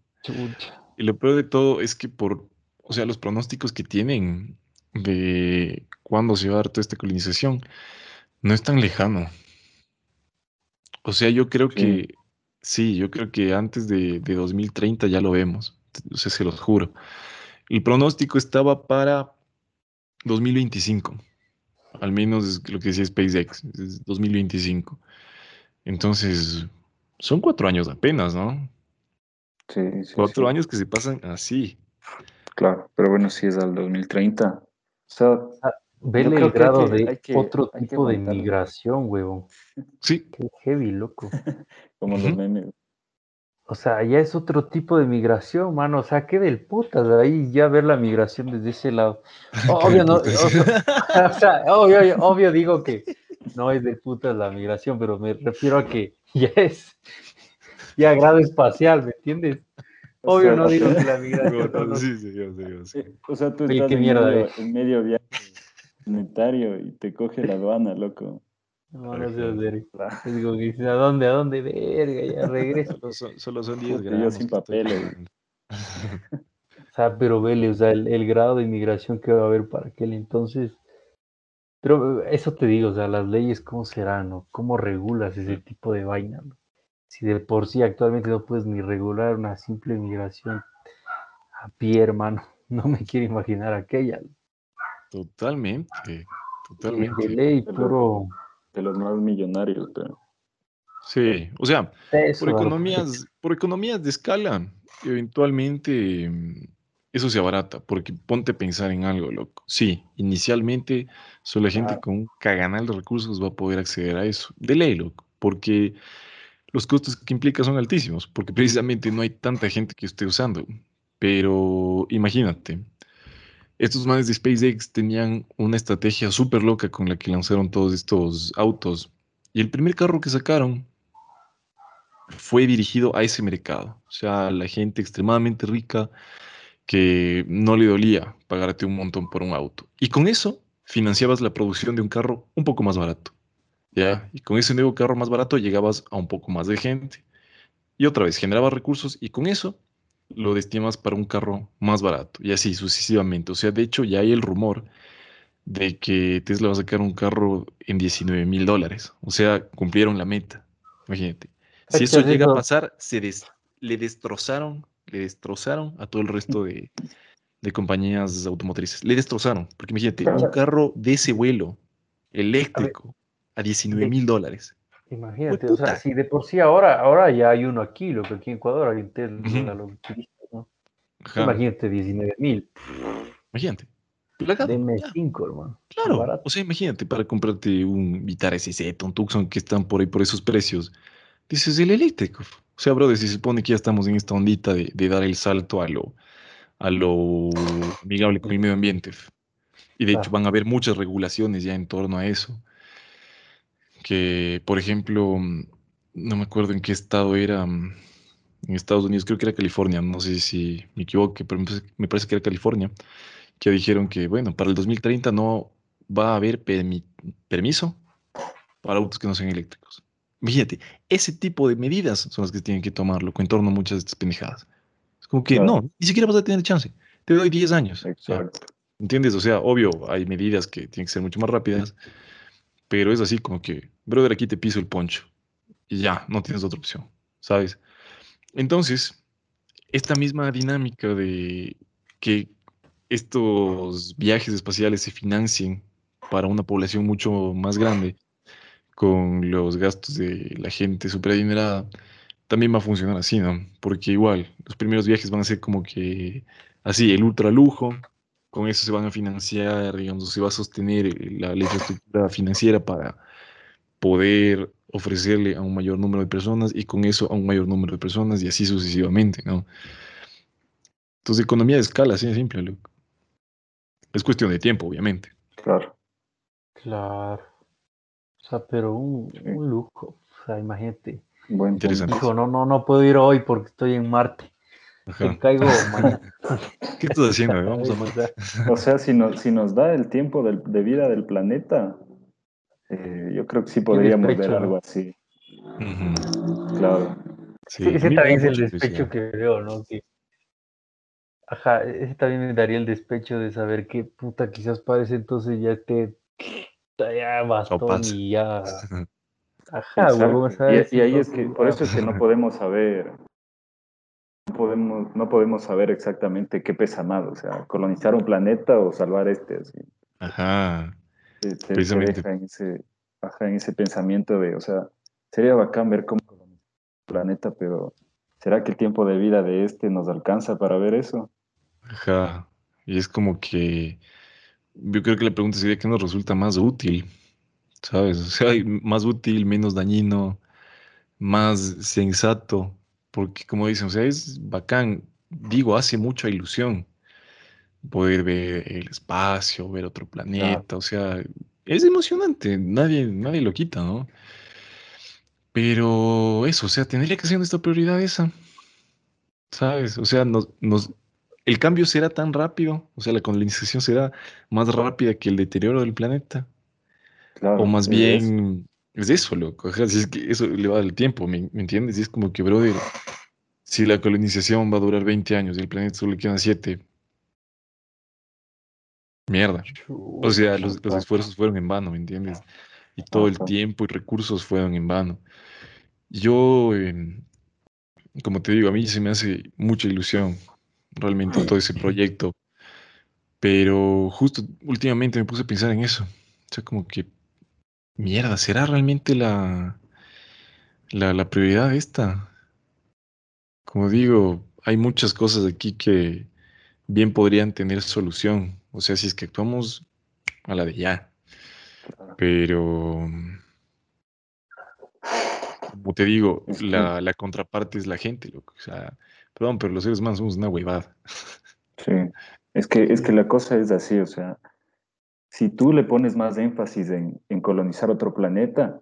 [0.97, 2.47] y lo peor de todo es que por
[2.83, 4.57] o sea, los pronósticos que tienen
[4.93, 7.61] de cuándo se va a dar toda esta colonización
[8.41, 9.27] no es tan lejano.
[11.03, 12.13] O sea, yo creo que
[12.61, 15.77] sí, yo creo que antes de, 2030 ya lo vemos.
[16.11, 16.93] O sea, se los juro.
[17.69, 19.33] El pronóstico estaba para
[20.25, 21.17] 2025.
[22.01, 24.99] Al menos lo que decía SpaceX, es 2025.
[25.85, 26.65] Entonces,
[27.19, 28.69] son cuatro años apenas, ¿no?
[29.69, 31.77] Sí, sí Cuatro años que se pasan así.
[32.55, 34.61] Claro, pero bueno, si es al 2030.
[34.61, 34.65] O
[35.07, 35.39] sea,
[36.05, 39.45] Vele el grado de otro tipo de migración, huevón.
[40.01, 40.29] Sí.
[40.31, 41.29] Qué heavy, loco.
[41.99, 42.65] Como los memes.
[43.65, 45.99] O sea, ya es otro tipo de migración, mano.
[45.99, 49.23] O sea, qué del putas ahí ya ver la migración desde ese lado.
[49.69, 50.15] Obvio, no.
[50.15, 53.05] O sea, obvio, obvio digo que
[53.55, 56.97] no es de putas la migración, pero me refiero a que ya es
[57.95, 59.59] ya grado espacial, ¿me entiendes?
[60.25, 61.95] Obvio no digo que la migración.
[61.97, 63.13] Sí, sí, yo sé, yo sé.
[63.27, 65.25] O sea, tú estás en, medio, en medio viaje
[66.05, 68.41] monetario y te coge la aduana, loco.
[68.91, 69.85] No, no sé hacer.
[70.25, 70.53] Digo,
[70.89, 71.27] ¿a dónde?
[71.27, 71.61] ¿A dónde?
[71.61, 72.99] Verga, ya regreso.
[73.37, 74.23] Solo son, 10 gramos.
[74.23, 75.17] Yo sin papeles.
[75.69, 79.67] o sea, pero vele, o sea, el, el, grado de inmigración que va a haber
[79.67, 80.77] para aquel entonces.
[81.81, 84.29] Pero eso te digo, o sea, las leyes, ¿cómo serán?
[84.29, 84.47] ¿no?
[84.51, 86.39] ¿Cómo regulas ese tipo de vaina?
[86.41, 86.55] ¿no?
[87.13, 90.63] Si de por sí actualmente no puedes ni regular una simple inmigración
[91.61, 94.19] a pie, hermano, no me quiero imaginar aquella.
[95.11, 96.25] Totalmente,
[96.67, 97.27] totalmente.
[97.27, 98.25] De ley, puro
[98.73, 99.91] de los más millonarios.
[99.93, 100.17] Pero...
[101.05, 101.91] Sí, o sea,
[102.39, 104.67] por economías, por economías de escala,
[105.03, 106.31] eventualmente
[107.11, 109.63] eso se abarata, porque ponte a pensar en algo, loco.
[109.67, 111.05] Sí, inicialmente
[111.43, 114.51] solo la gente con un caganal de recursos va a poder acceder a eso.
[114.57, 115.93] De ley, loco, porque
[116.73, 120.65] los costos que implica son altísimos, porque precisamente no hay tanta gente que esté usando.
[121.19, 122.83] Pero imagínate,
[123.77, 128.51] estos manes de SpaceX tenían una estrategia súper loca con la que lanzaron todos estos
[128.57, 129.11] autos.
[129.53, 130.85] Y el primer carro que sacaron
[132.29, 134.01] fue dirigido a ese mercado.
[134.07, 136.09] O sea, la gente extremadamente rica
[136.87, 139.87] que no le dolía pagarte un montón por un auto.
[139.99, 143.31] Y con eso financiabas la producción de un carro un poco más barato.
[143.95, 144.29] ¿Ya?
[144.33, 147.23] Y con ese nuevo carro más barato llegabas a un poco más de gente.
[147.97, 149.77] Y otra vez, generabas recursos y con eso
[150.29, 153.51] lo destinas para un carro más barato y así sucesivamente.
[153.51, 154.83] O sea, de hecho ya hay el rumor
[155.65, 159.13] de que Tesla va a sacar un carro en 19 mil dólares.
[159.21, 160.65] O sea, cumplieron la meta.
[161.07, 161.49] Imagínate.
[161.89, 163.21] Si eso llega a pasar, se
[163.79, 166.91] le destrozaron, le destrozaron a todo el resto de,
[167.71, 169.03] compañías automotrices.
[169.03, 169.69] Le destrozaron.
[169.77, 171.77] Porque imagínate, un carro de ese vuelo
[172.31, 173.15] eléctrico
[173.55, 174.75] a 19 mil dólares.
[175.09, 178.33] Imagínate, o sea, si de por sí ahora, ahora ya hay uno aquí, lo que
[178.35, 179.91] aquí en Ecuador hay un Tesla, lo
[180.51, 180.67] ¿no?
[181.35, 182.67] Imagínate, 19 mil.
[183.53, 183.87] Imagínate.
[184.67, 185.79] Deme 5, hermano.
[185.87, 190.07] Claro, o sea, imagínate para comprarte un Vitara SZ, un Tucson que están por ahí
[190.07, 190.91] por esos precios.
[191.47, 192.43] Dices, el eléctrico.
[192.75, 195.23] O sea, brother, si se supone que ya estamos en esta ondita de, de dar
[195.23, 196.13] el salto a lo,
[196.79, 197.49] a lo
[198.03, 199.11] amigable con el medio ambiente.
[199.99, 202.59] Y de hecho van a haber muchas regulaciones ya en torno a eso
[204.03, 205.67] que, por ejemplo, mm,
[206.13, 207.93] no me acuerdo en qué estado era, mm,
[208.67, 211.61] en Estados Unidos, creo que era California, no sé si me equivoco, pero
[211.97, 212.91] me parece que era California,
[213.59, 215.71] que dijeron que, bueno, para el 2030 no
[216.15, 216.63] va a haber
[217.47, 217.97] permiso
[218.81, 220.03] para autos que no sean eléctricos.
[220.41, 223.97] Fíjate, ese tipo de medidas son las que tienen que tomarlo en torno a muchas
[223.97, 224.67] de estas pendejadas.
[225.21, 226.93] Es como que no, ni siquiera vas a tener chance.
[227.23, 228.05] Te doy 10 años.
[228.05, 228.59] Exacto.
[228.99, 229.33] ¿Entiendes?
[229.35, 231.95] O sea, obvio, hay medidas que tienen que ser mucho más rápidas,
[232.87, 235.25] pero es así como que, brother, aquí te piso el poncho
[235.87, 237.09] y ya, no tienes otra opción,
[237.39, 237.79] ¿sabes?
[238.53, 239.23] Entonces,
[239.91, 241.75] esta misma dinámica de
[242.19, 242.49] que
[243.09, 245.83] estos viajes espaciales se financien
[246.31, 248.15] para una población mucho más grande
[248.95, 251.87] con los gastos de la gente super adinerada,
[252.47, 253.65] también va a funcionar así, ¿no?
[253.79, 256.43] Porque igual, los primeros viajes van a ser como que
[256.83, 257.95] así, el ultra lujo,
[258.53, 263.17] con eso se van a financiar, digamos, se va a sostener la, infraestructura financiera para
[263.99, 267.93] poder ofrecerle a un mayor número de personas y con eso a un mayor número
[267.93, 269.65] de personas y así sucesivamente, ¿no?
[271.17, 272.91] Entonces, economía de escala, así de simple, Luke.
[274.13, 275.29] Es cuestión de tiempo, obviamente.
[275.55, 275.95] Claro.
[276.73, 277.41] Claro.
[278.39, 279.31] O sea, pero un,
[279.67, 280.19] lujo.
[280.29, 281.23] O sea, imagínate.
[281.49, 282.13] Buen Interesante.
[282.13, 284.52] Dijo, no, no, no puedo ir hoy porque estoy en Marte.
[285.39, 286.21] Caigo mañana.
[286.99, 287.63] ¿Qué estás haciendo?
[287.69, 291.97] Vamos a O sea, si, no, si nos da el tiempo de, vida del planeta,
[292.89, 295.15] eh, yo creo que sí podríamos ver algo así.
[296.77, 297.15] Claro.
[297.67, 299.83] Sí, ese también es el despecho que veo, ¿no?
[299.87, 300.03] Que,
[301.47, 305.61] ajá, ese también me daría el despecho de saber que puta, quizás para ese entonces
[305.61, 306.17] ya esté
[306.97, 308.63] ya bastón y ya.
[309.71, 310.09] Ajá,
[310.91, 313.13] y, y ahí es que, por eso es que no podemos saber
[314.53, 319.27] podemos, no podemos saber exactamente qué pesa más, o sea, colonizar un planeta o salvar
[319.27, 319.57] este.
[319.57, 319.79] Así.
[320.19, 320.95] Ajá.
[321.67, 322.21] Precisamente.
[322.29, 322.83] en ese,
[323.41, 324.87] en ese pensamiento de, o sea,
[325.31, 327.93] sería bacán ver cómo colonizar un planeta, pero
[328.39, 331.29] ¿será que el tiempo de vida de este nos alcanza para ver eso?
[331.81, 332.47] Ajá.
[332.85, 333.99] Y es como que
[334.75, 337.05] yo creo que la pregunta sería qué nos resulta más útil,
[337.81, 338.19] ¿sabes?
[338.19, 340.39] O sea, más útil, menos dañino,
[341.19, 342.75] más sensato,
[343.13, 346.87] porque como dicen, o sea, es bacán, digo, hace mucha ilusión
[347.87, 351.21] poder ver el espacio, ver otro planeta, o sea,
[351.65, 354.07] es emocionante, nadie, nadie lo quita, ¿no?
[355.51, 358.31] Pero eso, o sea, tendría que ser nuestra prioridad esa,
[359.51, 359.99] ¿sabes?
[359.99, 360.89] O sea, nos, nos,
[361.45, 364.11] el cambio será tan rápido, o sea, la colonización será
[364.49, 366.47] más rápida que el deterioro del planeta.
[367.43, 369.09] o más bien, es.
[369.09, 369.71] eso, loco.
[369.73, 371.97] Si es que eso le va a dar el tiempo, ¿me, entiendes?
[371.97, 372.73] Y es como que, brother,
[373.63, 376.79] si la colonización va a durar 20 años y el planeta solo le quedan 7,
[379.27, 379.63] mierda.
[379.87, 382.39] O sea, los, esfuerzos fueron en vano, ¿me entiendes?
[382.95, 385.19] Y todo el tiempo y recursos fueron en vano.
[386.09, 387.23] Yo, em,
[388.23, 390.37] como te digo, a mí se me hace mucha ilusión
[390.91, 392.33] realmente todo ese proyecto.
[393.39, 396.03] Pero justo últimamente me puse a pensar en eso.
[396.03, 397.05] O sea, como que,
[397.95, 399.77] mierda, ¿será realmente la,
[400.89, 402.29] la, la prioridad esta?
[403.65, 406.27] Como digo, hay muchas cosas aquí que
[406.87, 408.59] bien podrían tener solución.
[408.71, 409.85] O sea, si es que actuamos
[410.43, 411.09] a la de ya.
[412.17, 413.09] Pero,
[415.71, 418.53] como te digo, la, la contraparte es la gente, loco.
[418.57, 418.97] O sea,
[419.33, 420.95] Perdón, pero los seres humanos somos una huevada.
[421.77, 421.91] Sí,
[422.53, 424.37] es que, es que la cosa es así, o sea,
[425.33, 428.79] si tú le pones más énfasis en, colonizar otro planeta,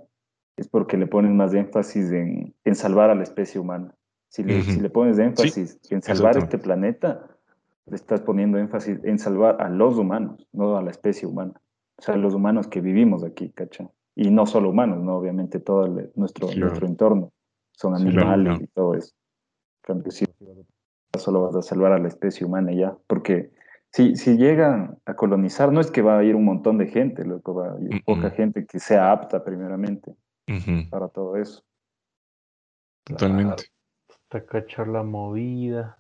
[0.58, 3.96] es porque le pones más énfasis en, salvar a la especie humana.
[4.28, 7.26] Si le, si le pones énfasis en salvar este planeta,
[7.86, 11.54] le estás poniendo énfasis en salvar a los humanos, no a la especie humana.
[11.98, 13.88] O sea, los humanos que vivimos aquí, ¿cachai?
[14.16, 15.16] Y no solo humanos, ¿no?
[15.16, 17.32] Obviamente todo nuestro, nuestro entorno.
[17.72, 19.14] Son animales y todo eso
[21.18, 23.52] solo vas a salvar a la especie humana ya, porque
[23.92, 27.26] si, si llegan a colonizar, no es que va a ir un montón de gente,
[27.26, 30.16] loco, va a ir poca gente que sea apta primeramente
[30.90, 31.64] para todo eso.
[33.04, 33.66] Totalmente.
[34.10, 35.98] Hasta cachar la movida.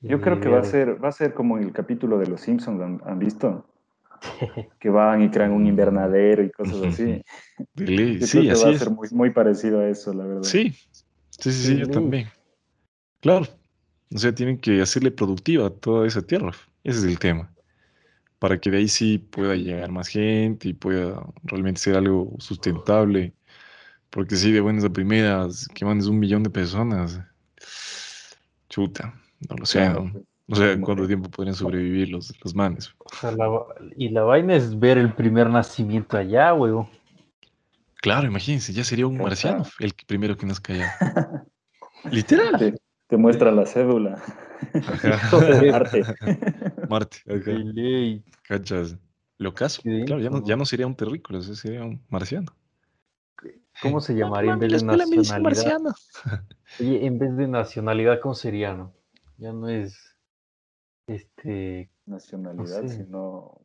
[0.00, 3.00] Yo creo que va a ser, va a ser como el capítulo de los Simpsons,
[3.04, 3.66] ¿han, visto?
[4.78, 7.22] que van y crean un invernadero y cosas así.
[7.76, 10.42] sí, así va a ser muy, muy parecido a eso, la verdad.
[10.42, 10.70] Sí,
[11.30, 12.28] sí, sí, sí yo también.
[13.20, 13.46] Claro.
[14.14, 16.52] O sea, tienen que hacerle productiva toda esa tierra.
[16.84, 17.50] Ese es el tema.
[18.38, 23.32] Para que de ahí sí pueda llegar más gente y pueda realmente ser algo sustentable.
[24.10, 27.20] Porque sí, de buenas a primeras, que mandes un millón de personas.
[28.68, 29.14] Chuta,
[29.48, 29.88] no lo sé.
[29.88, 30.12] ¿no?
[30.46, 32.94] No sé cuánto tiempo podrían sobrevivir los, los manes.
[33.96, 36.90] y la vaina es ver el primer nacimiento allá, huevo.
[38.02, 40.92] Claro, imagínense, ya sería un marciano el primero que nazca allá.
[42.10, 42.78] Literal.
[43.06, 44.22] Te muestra la cédula.
[45.70, 46.02] Marte.
[46.88, 48.22] Marte.
[48.48, 48.96] ¿Cachas?
[49.38, 49.82] Lo caso.
[49.82, 52.52] Claro, ya no, ya no sería un terrícola, sería un marciano.
[53.82, 55.80] ¿Cómo se llamaría en vez de nacionalidad?
[56.80, 58.94] Oye, en vez de nacionalidad, ¿cómo sería, no?
[59.36, 60.16] Ya no es
[61.06, 63.60] este nacionalidad, sino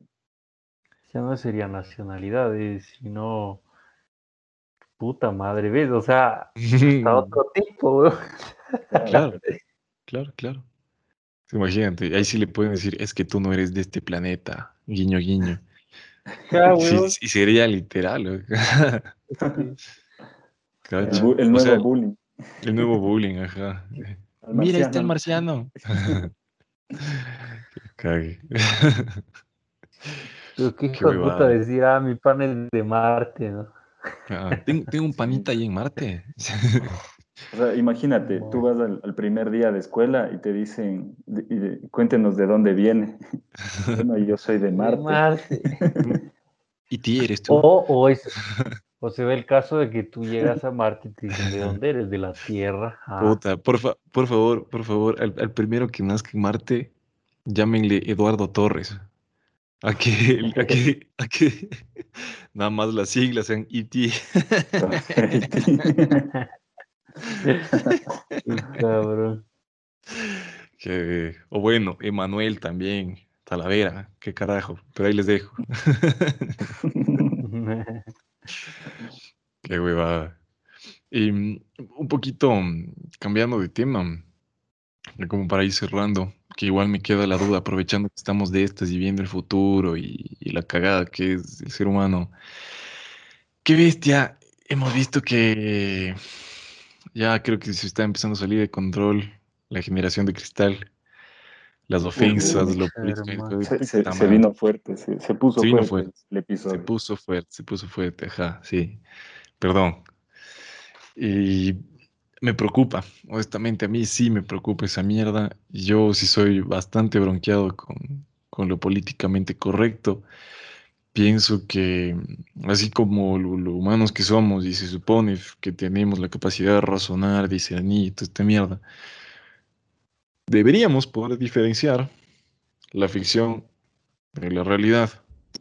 [1.14, 3.62] ya no sería nacionalidad, sino
[5.00, 5.90] puta madre, ¿ves?
[5.90, 8.14] O sea, hasta otro tipo,
[9.08, 9.40] Claro,
[10.06, 10.64] claro, claro.
[11.52, 15.18] Imagínate, ahí sí le pueden decir, es que tú no eres de este planeta, guiño,
[15.18, 15.60] guiño.
[16.52, 16.76] Ah,
[17.22, 18.46] y sería literal.
[20.92, 22.14] el, nuevo bullying.
[22.62, 23.88] El nuevo bullying, ajá.
[24.48, 25.72] Mira, este el marciano.
[27.96, 28.40] Cague.
[30.56, 33.79] Pero qué hijo de puta decir, ah, mi pan es de Marte, ¿no?
[34.30, 36.24] Ah, tengo, tengo, un panita ahí en Marte.
[37.54, 41.16] O sea, imagínate, tú vas al, primer día de escuela y te dicen,
[41.90, 43.18] cuéntenos de dónde viene.
[43.96, 45.62] bueno, yo soy de Marte.
[46.90, 47.54] y ti eres tú.
[47.54, 48.30] O, o, es,
[49.00, 51.60] o se ve el caso de que tú llegas a Marte y te dicen, ¿de
[51.60, 52.10] dónde eres?
[52.10, 53.00] De la Tierra.
[53.08, 53.22] Ah.
[53.22, 53.80] Puta, por,
[54.12, 56.92] por favor, por favor, al, primero que nazca en Marte,
[57.46, 59.00] llámenle Eduardo Torres.
[59.82, 61.70] A que, a que, a que
[62.54, 64.12] nada más las siglas sean E.T.
[68.80, 69.46] Cabrón.
[71.50, 75.56] o bueno, Emanuel también, Talavera, qué carajo, pero ahí les dejo.
[79.64, 80.40] qué huevada.
[81.12, 81.62] Y mm,
[81.98, 84.24] un poquito mm, cambiando de tema,
[85.28, 88.92] como para ir cerrando, que igual me queda la duda, aprovechando que estamos de estas
[88.92, 92.30] y viendo el futuro y, y la cagada que es el ser humano.
[93.64, 94.38] Qué bestia,
[94.68, 96.14] hemos visto que
[97.14, 99.32] ya creo que se está empezando a salir de control
[99.70, 100.92] la generación de cristal.
[101.88, 106.76] las ofensas, lo se, se, vino fuerte, se, puso fuerte, el episodio.
[106.76, 109.00] Se puso fuerte, se puso fuerte, ajá, sí.
[109.60, 110.04] Perdón.
[111.16, 111.78] Y
[112.42, 115.56] me preocupa, honestamente, a mí sí me preocupa esa mierda.
[115.70, 120.24] Yo sí soy bastante bronqueado con, con lo políticamente correcto.
[121.14, 122.16] Pienso que
[122.66, 127.50] así como lo, humanos que somos y se supone que tenemos la capacidad de razonar,
[127.50, 128.82] discernir toda esta mierda,
[130.48, 132.10] deberíamos poder diferenciar
[132.92, 133.66] la ficción
[134.34, 135.10] de la realidad,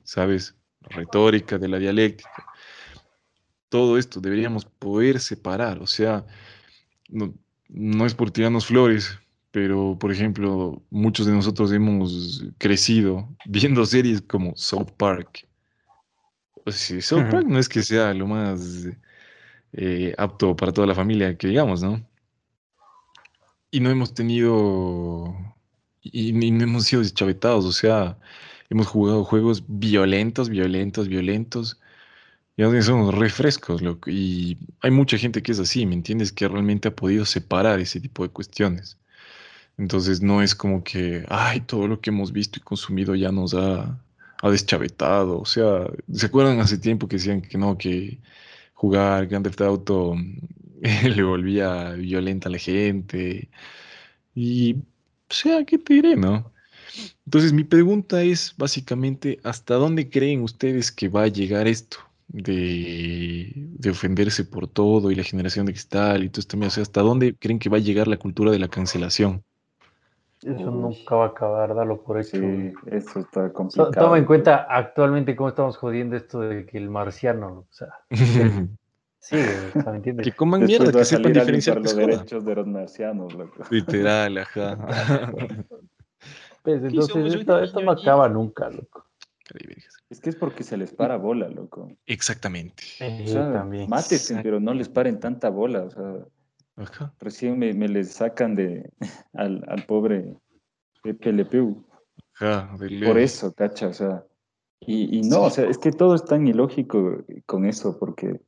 [0.05, 0.55] ¿sabes?
[0.81, 2.47] La retórica de la dialéctica.
[3.68, 6.24] Todo esto deberíamos poder separar, o sea,
[7.09, 7.35] no,
[7.69, 9.19] no es por tirarnos flores,
[9.51, 15.47] pero por ejemplo, muchos de nosotros hemos crecido viendo series como South Park.
[16.65, 18.87] O sea, South Park no es que sea lo más
[19.73, 22.07] eh, apto para toda la familia, que digamos, ¿no?
[23.71, 25.35] Y no hemos tenido.
[26.03, 28.19] Y, no hemos sido deschavetados, o sea,
[28.71, 31.81] hemos jugado juegos violentos, violentos, violentos.
[32.83, 34.11] Somos refrescos, loco.
[34.11, 36.33] Y hay mucha gente que es así, ¿me entiendes?
[36.33, 38.99] Que realmente ha podido separar ese tipo de cuestiones.
[39.79, 43.55] Entonces no es como que, ay, todo lo que hemos visto y consumido ya nos
[43.55, 44.01] ha,
[44.43, 45.41] ha deschavetado.
[45.41, 48.19] O sea, ¿se acuerdan hace tiempo que decían que no, que
[48.75, 50.17] jugar Grand Theft Auto
[51.03, 53.49] le volvía violenta a la gente.
[54.35, 56.53] Y, o sea, ¿qué te diré, no?
[57.27, 61.99] Entonces, mi pregunta es básicamente, ¿hasta dónde creen ustedes que va a llegar esto?
[62.31, 66.59] De, de ofenderse por todo y la generación de cristal y todo esto.
[66.59, 69.43] O sea, ¿hasta dónde creen que va a llegar la cultura de la cancelación?
[70.43, 72.37] Eso nunca va a acabar, dalo por hecho.
[72.39, 73.91] Sí, eso está complicado.
[73.93, 77.89] Toma en cuenta actualmente cómo estamos jodiendo esto de que el marciano, o sea,
[79.20, 80.24] Sí, ¿me entiendes?
[80.24, 83.64] Que coman mierda, que sepan diferenciar los derechos de los marcianos, loco.
[83.70, 84.79] Literal, ajá.
[86.62, 89.07] Pues entonces esto, esto no acaba nunca, loco.
[90.11, 91.91] Es que es porque se les para bola, loco.
[92.07, 92.83] Exactamente.
[93.01, 93.91] o sea, también.
[93.91, 95.83] Mátense, pero no les paren tanta bola.
[95.83, 96.27] O sea,
[96.77, 97.15] Ajá.
[97.21, 98.91] recién me, me, les sacan de
[99.35, 100.35] al, al pobre
[101.03, 101.85] PLPU.
[102.41, 104.25] Ajá, Por eso, cacha, o sea.
[104.81, 108.41] Y, y no, o sea, es que todo es tan ilógico con eso, porque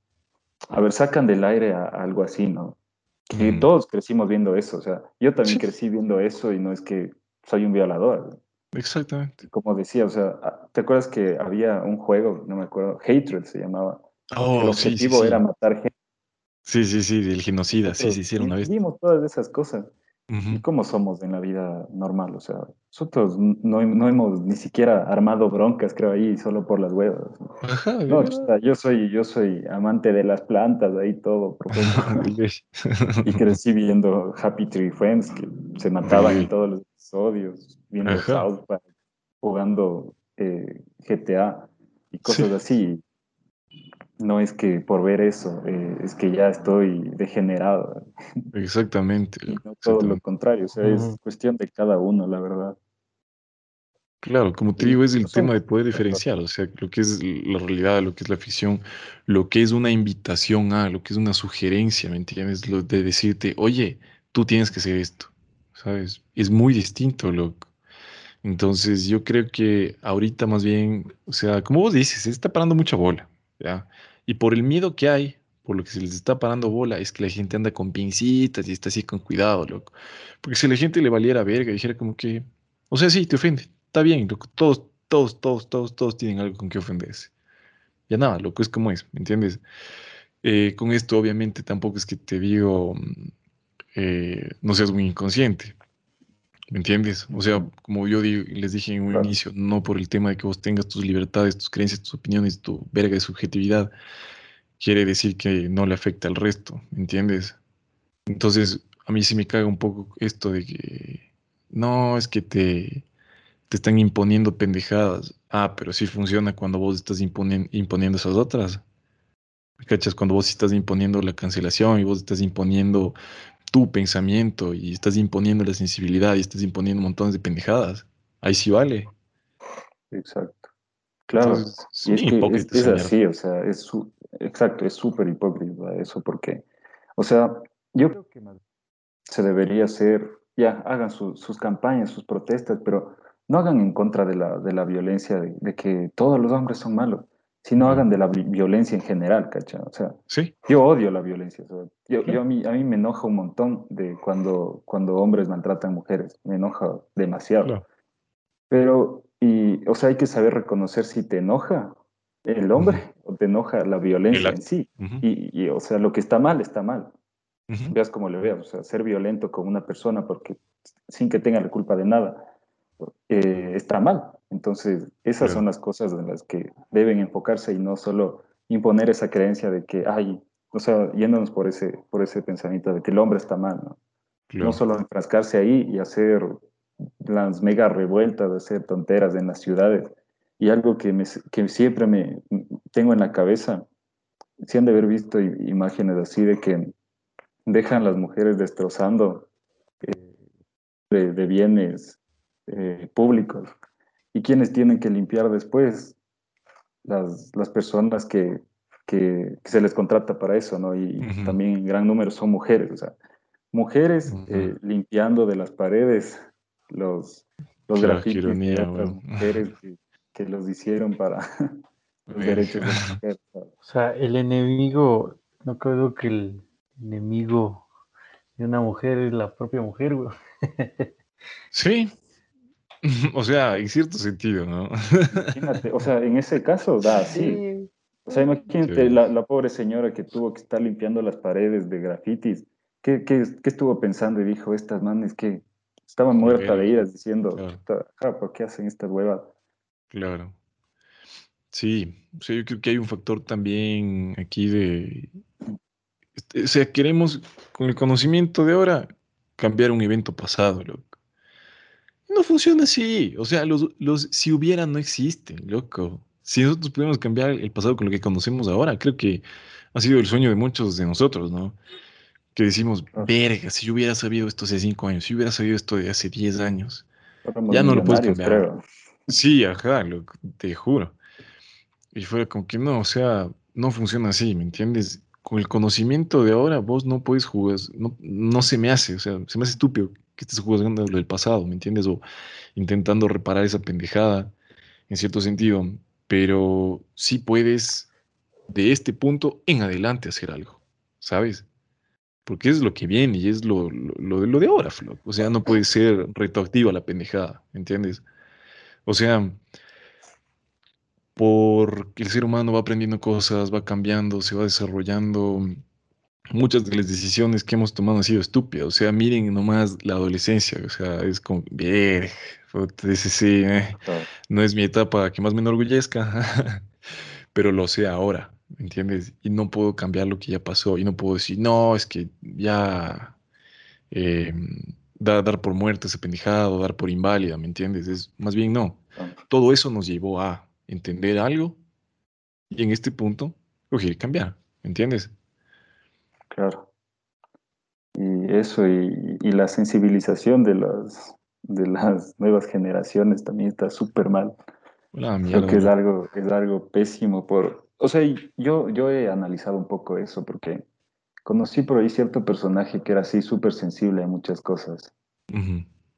[0.69, 2.77] a ver, sacan del aire a, algo así, ¿no?
[3.31, 3.61] Y mm.
[3.61, 7.11] todos crecimos viendo eso, o sea, yo también crecí viendo eso y no es que
[7.45, 8.41] soy un violador.
[8.73, 9.49] Exactamente.
[9.49, 13.45] Como decía, o sea, ah, ¿te acuerdas que había un juego, no me acuerdo, Hatred
[13.45, 14.01] se llamaba?
[14.37, 15.97] Oh, el objetivo era matar gente.
[16.63, 18.69] Sí, sí, sí, del genocida, sí, sí, sí, una vez.
[18.69, 19.87] Vimos todas esas cosas.
[20.33, 22.37] ¿Y cómo somos en la vida normal?
[22.37, 22.57] O sea,
[22.93, 27.33] nosotros no, no, hemos ni siquiera armado broncas, creo, ahí solo por las huevas.
[28.07, 28.25] no,
[28.59, 31.59] yo soy, yo soy amante de las plantas, ahí todo.
[33.25, 38.65] y crecí viendo Happy Tree Friends, que se mataban en todos los episodios, viendo South
[38.69, 38.85] Park,
[39.41, 41.69] jugando eh, GTA
[42.13, 43.03] y cosas así
[44.21, 48.07] no es que por ver eso, eh, es que ya estoy degenerado.
[48.55, 49.41] Exactamente.
[49.83, 52.77] todo lo contrario, o sea, es cuestión de cada uno, la verdad.
[54.21, 57.23] Claro, como te digo, es el tema de poder diferenciar, o sea, lo que es
[57.23, 58.83] la realidad, lo que es la ficción,
[59.25, 62.69] lo que es una invitación a, lo que es una sugerencia, ¿me entiendes?
[62.69, 63.99] Lo de decirte, oye,
[64.33, 65.27] tú tienes que hacer esto,
[65.73, 66.23] ¿sabes?
[66.35, 67.67] Es muy distinto, loco.
[68.43, 72.75] Entonces, yo creo que ahorita más bien, o sea, como vos dices, se está parando
[72.75, 73.27] mucha bola,
[73.59, 73.89] ¿ya?
[74.31, 77.11] Y por el miedo que hay, por lo que se les está parando bola, es
[77.11, 79.93] que la gente anda con pincitas y está así con cuidado, loco.
[80.41, 82.45] Porque si la gente le valiera verga, dijera como que,
[82.91, 86.57] o sea, sí, te ofende, está bien, loco, todos, todos, todos, todos, todos tienen algo
[86.57, 87.31] con que ofenderse.
[88.09, 89.59] Ya nada, loco, es como es, ¿me entiendes?
[90.45, 92.95] Eh, con esto, obviamente, tampoco es que te digo,
[93.97, 95.75] eh, no seas muy inconsciente.
[96.71, 97.27] ¿Me entiendes?
[97.33, 100.47] O sea, como yo les dije en un inicio, no por el tema de que
[100.47, 103.91] vos tengas tus libertades, tus creencias, tus opiniones, tu verga de subjetividad,
[104.79, 107.57] quiere decir que no le afecta al resto, ¿me entiendes?
[108.27, 111.33] Entonces, a mí sí me caga un poco esto de que
[111.71, 113.05] no, es que te,
[113.69, 115.35] te están imponiendo pendejadas.
[115.51, 118.81] Ah, pero sí funciona cuando vos estás imponiendo esas otras.
[119.87, 120.15] ¿Cachas?
[120.15, 123.15] Cuando vos estás imponiendo la cancelación y vos estás imponiendo
[123.71, 128.07] tu pensamiento y estás imponiendo la sensibilidad y estás imponiendo montones de pendejadas.
[128.41, 129.09] Ahí sí vale.
[130.11, 130.71] Exacto.
[131.27, 131.55] Claro,
[132.07, 136.65] y es, que es, así, o sea, es su, exacto, es súper hipócrita eso, porque,
[137.15, 137.55] o sea,
[137.93, 138.43] yo creo que
[139.23, 143.15] se debería hacer, ya, hagan sus campañas, sus protestas, pero
[143.47, 146.97] no hagan en contra de la, de la violencia, de, que todos los hombres son
[146.97, 147.25] malos.
[147.63, 149.81] Sino hagan de la violencia en general, ¿cachai?
[149.85, 150.55] O sea, ¿Sí?
[150.69, 151.65] yo odio la violencia.
[152.09, 155.95] yo, yo a, mí, a mí me enoja un montón de cuando, cuando hombres maltratan
[155.95, 157.87] mujeres, me enoja demasiado.
[158.69, 161.95] Pero, y, o sea, hay que saber reconocer si te enoja
[162.45, 164.89] el hombre o te enoja la violencia en sí.
[165.21, 167.13] y, y, o sea, lo que está mal, está mal.
[167.93, 170.57] Veas como le veas, o sea, ser violento con una persona porque
[171.09, 172.50] sin que tenga la culpa de nada,
[173.29, 174.33] eh, está mal.
[174.51, 179.31] Entonces, esas son las cosas en las que deben enfocarse y no solo imponer esa
[179.31, 183.19] creencia de que, ay, o sea, yéndonos por ese, por ese pensamiento de que el
[183.19, 183.99] hombre está mal, ¿no?
[184.53, 186.45] No solo enfrascarse ahí y hacer
[187.19, 190.11] las mega revueltas, hacer tonteras en las ciudades.
[190.59, 192.43] Y algo que, me, que siempre me
[192.91, 193.87] tengo en la cabeza,
[194.67, 196.93] si han de haber visto imágenes así de que
[197.65, 199.49] dejan las mujeres destrozando
[200.03, 200.37] eh,
[201.11, 202.20] de, bienes
[202.77, 203.69] eh, públicos.
[204.33, 206.17] Y quienes tienen que limpiar después
[207.03, 208.61] las, las personas que,
[209.07, 210.95] que, se les contrata para eso, ¿no?
[210.95, 213.15] Y también en gran número son mujeres, o sea,
[213.73, 216.41] mujeres eh, limpiando de las paredes
[216.89, 217.47] los,
[217.89, 219.97] los grafitis de mujeres que,
[220.33, 221.41] que, los hicieron para
[222.27, 223.39] los derechos de la mujer.
[223.53, 226.63] O sea, el enemigo, no creo que el
[227.01, 227.87] enemigo
[228.57, 230.31] de una mujer es la propia mujer, güey.
[231.71, 232.13] Sí,
[233.35, 234.89] o sea, en cierto sentido, ¿no?
[235.57, 237.89] Imagínate, o sea, en ese caso da sí.
[238.25, 242.67] O sea, imagínate la, pobre señora que tuvo que estar limpiando las paredes de grafitis.
[243.03, 245.63] ¿Qué, qué, qué estuvo pensando y dijo, estas manes que
[246.07, 249.41] estaban muertas de iras diciendo, ¿por qué hacen estas huevas?
[250.09, 250.53] Claro.
[251.71, 255.31] Sí, o sea, yo creo que hay un factor también aquí de,
[256.63, 257.41] o sea, queremos
[257.73, 259.09] con el conocimiento de ahora
[259.57, 261.10] cambiar un evento pasado, loco.
[262.31, 263.35] No funciona así.
[263.39, 266.21] O sea, los, los si hubiera no existen, loco.
[266.43, 269.43] Si nosotros pudiéramos cambiar el pasado con lo que conocemos ahora, creo que
[269.95, 271.75] ha sido el sueño de muchos de nosotros, ¿no?
[272.55, 275.97] Que decimos, verga, si yo hubiera sabido esto hace cinco años, si hubiera sabido esto
[275.97, 277.05] de hace diez años,
[277.71, 278.81] ya no lo puedes cambiar.
[279.29, 280.05] Sí, ajá,
[280.57, 281.13] te juro.
[282.15, 285.21] Y fuera como que no, o sea, no funciona así, ¿me entiendes?
[285.43, 289.19] con el conocimiento de ahora, vos no puedes jugar, no, no se me hace, o
[289.19, 290.11] sea, se me hace estúpido
[290.41, 292.07] que estés jugando lo del pasado, ¿me entiendes?
[292.07, 292.21] O
[292.75, 294.51] intentando reparar esa pendejada,
[295.11, 295.87] en cierto sentido,
[296.29, 298.09] pero sí puedes
[298.69, 300.81] de este punto en adelante hacer algo,
[301.19, 301.67] ¿sabes?
[302.45, 305.19] Porque es lo que viene y es lo, lo, lo de ahora, Flo.
[305.25, 308.23] O sea, no puede ser retroactiva la pendejada, ¿me entiendes?
[309.05, 309.53] O sea,
[311.35, 315.67] porque el ser humano va aprendiendo cosas, va cambiando, se va desarrollando.
[316.53, 318.87] Muchas de las decisiones que hemos tomado han sido estúpidas.
[318.87, 320.81] O sea, miren nomás la adolescencia.
[320.85, 322.29] O sea, es como, bien,
[323.15, 323.97] sí, eh,
[324.49, 326.83] no es mi etapa que más me enorgullezca,
[327.53, 329.33] pero lo sé ahora, ¿me entiendes?
[329.43, 330.99] Y no puedo cambiar lo que ya pasó.
[330.99, 333.37] Y no puedo decir, no, es que ya
[334.11, 338.09] em, dar, por muerto ese pendejado, dar por inválida, ¿me entiendes?
[338.09, 338.99] Es más bien no.
[339.49, 341.77] Todo eso nos llevó a entender algo
[342.69, 343.55] y en este punto
[343.91, 345.31] coger y cambiar, ¿entiendes?
[346.51, 346.91] Claro.
[348.15, 354.53] Y eso y, la sensibilización de las, de las nuevas generaciones también está súper mal.
[355.13, 357.89] Creo que es algo, es algo pésimo por...
[357.97, 358.23] O sea,
[358.57, 360.85] yo, yo he analizado un poco eso porque
[361.43, 365.13] conocí por ahí cierto personaje que era así súper sensible a muchas cosas.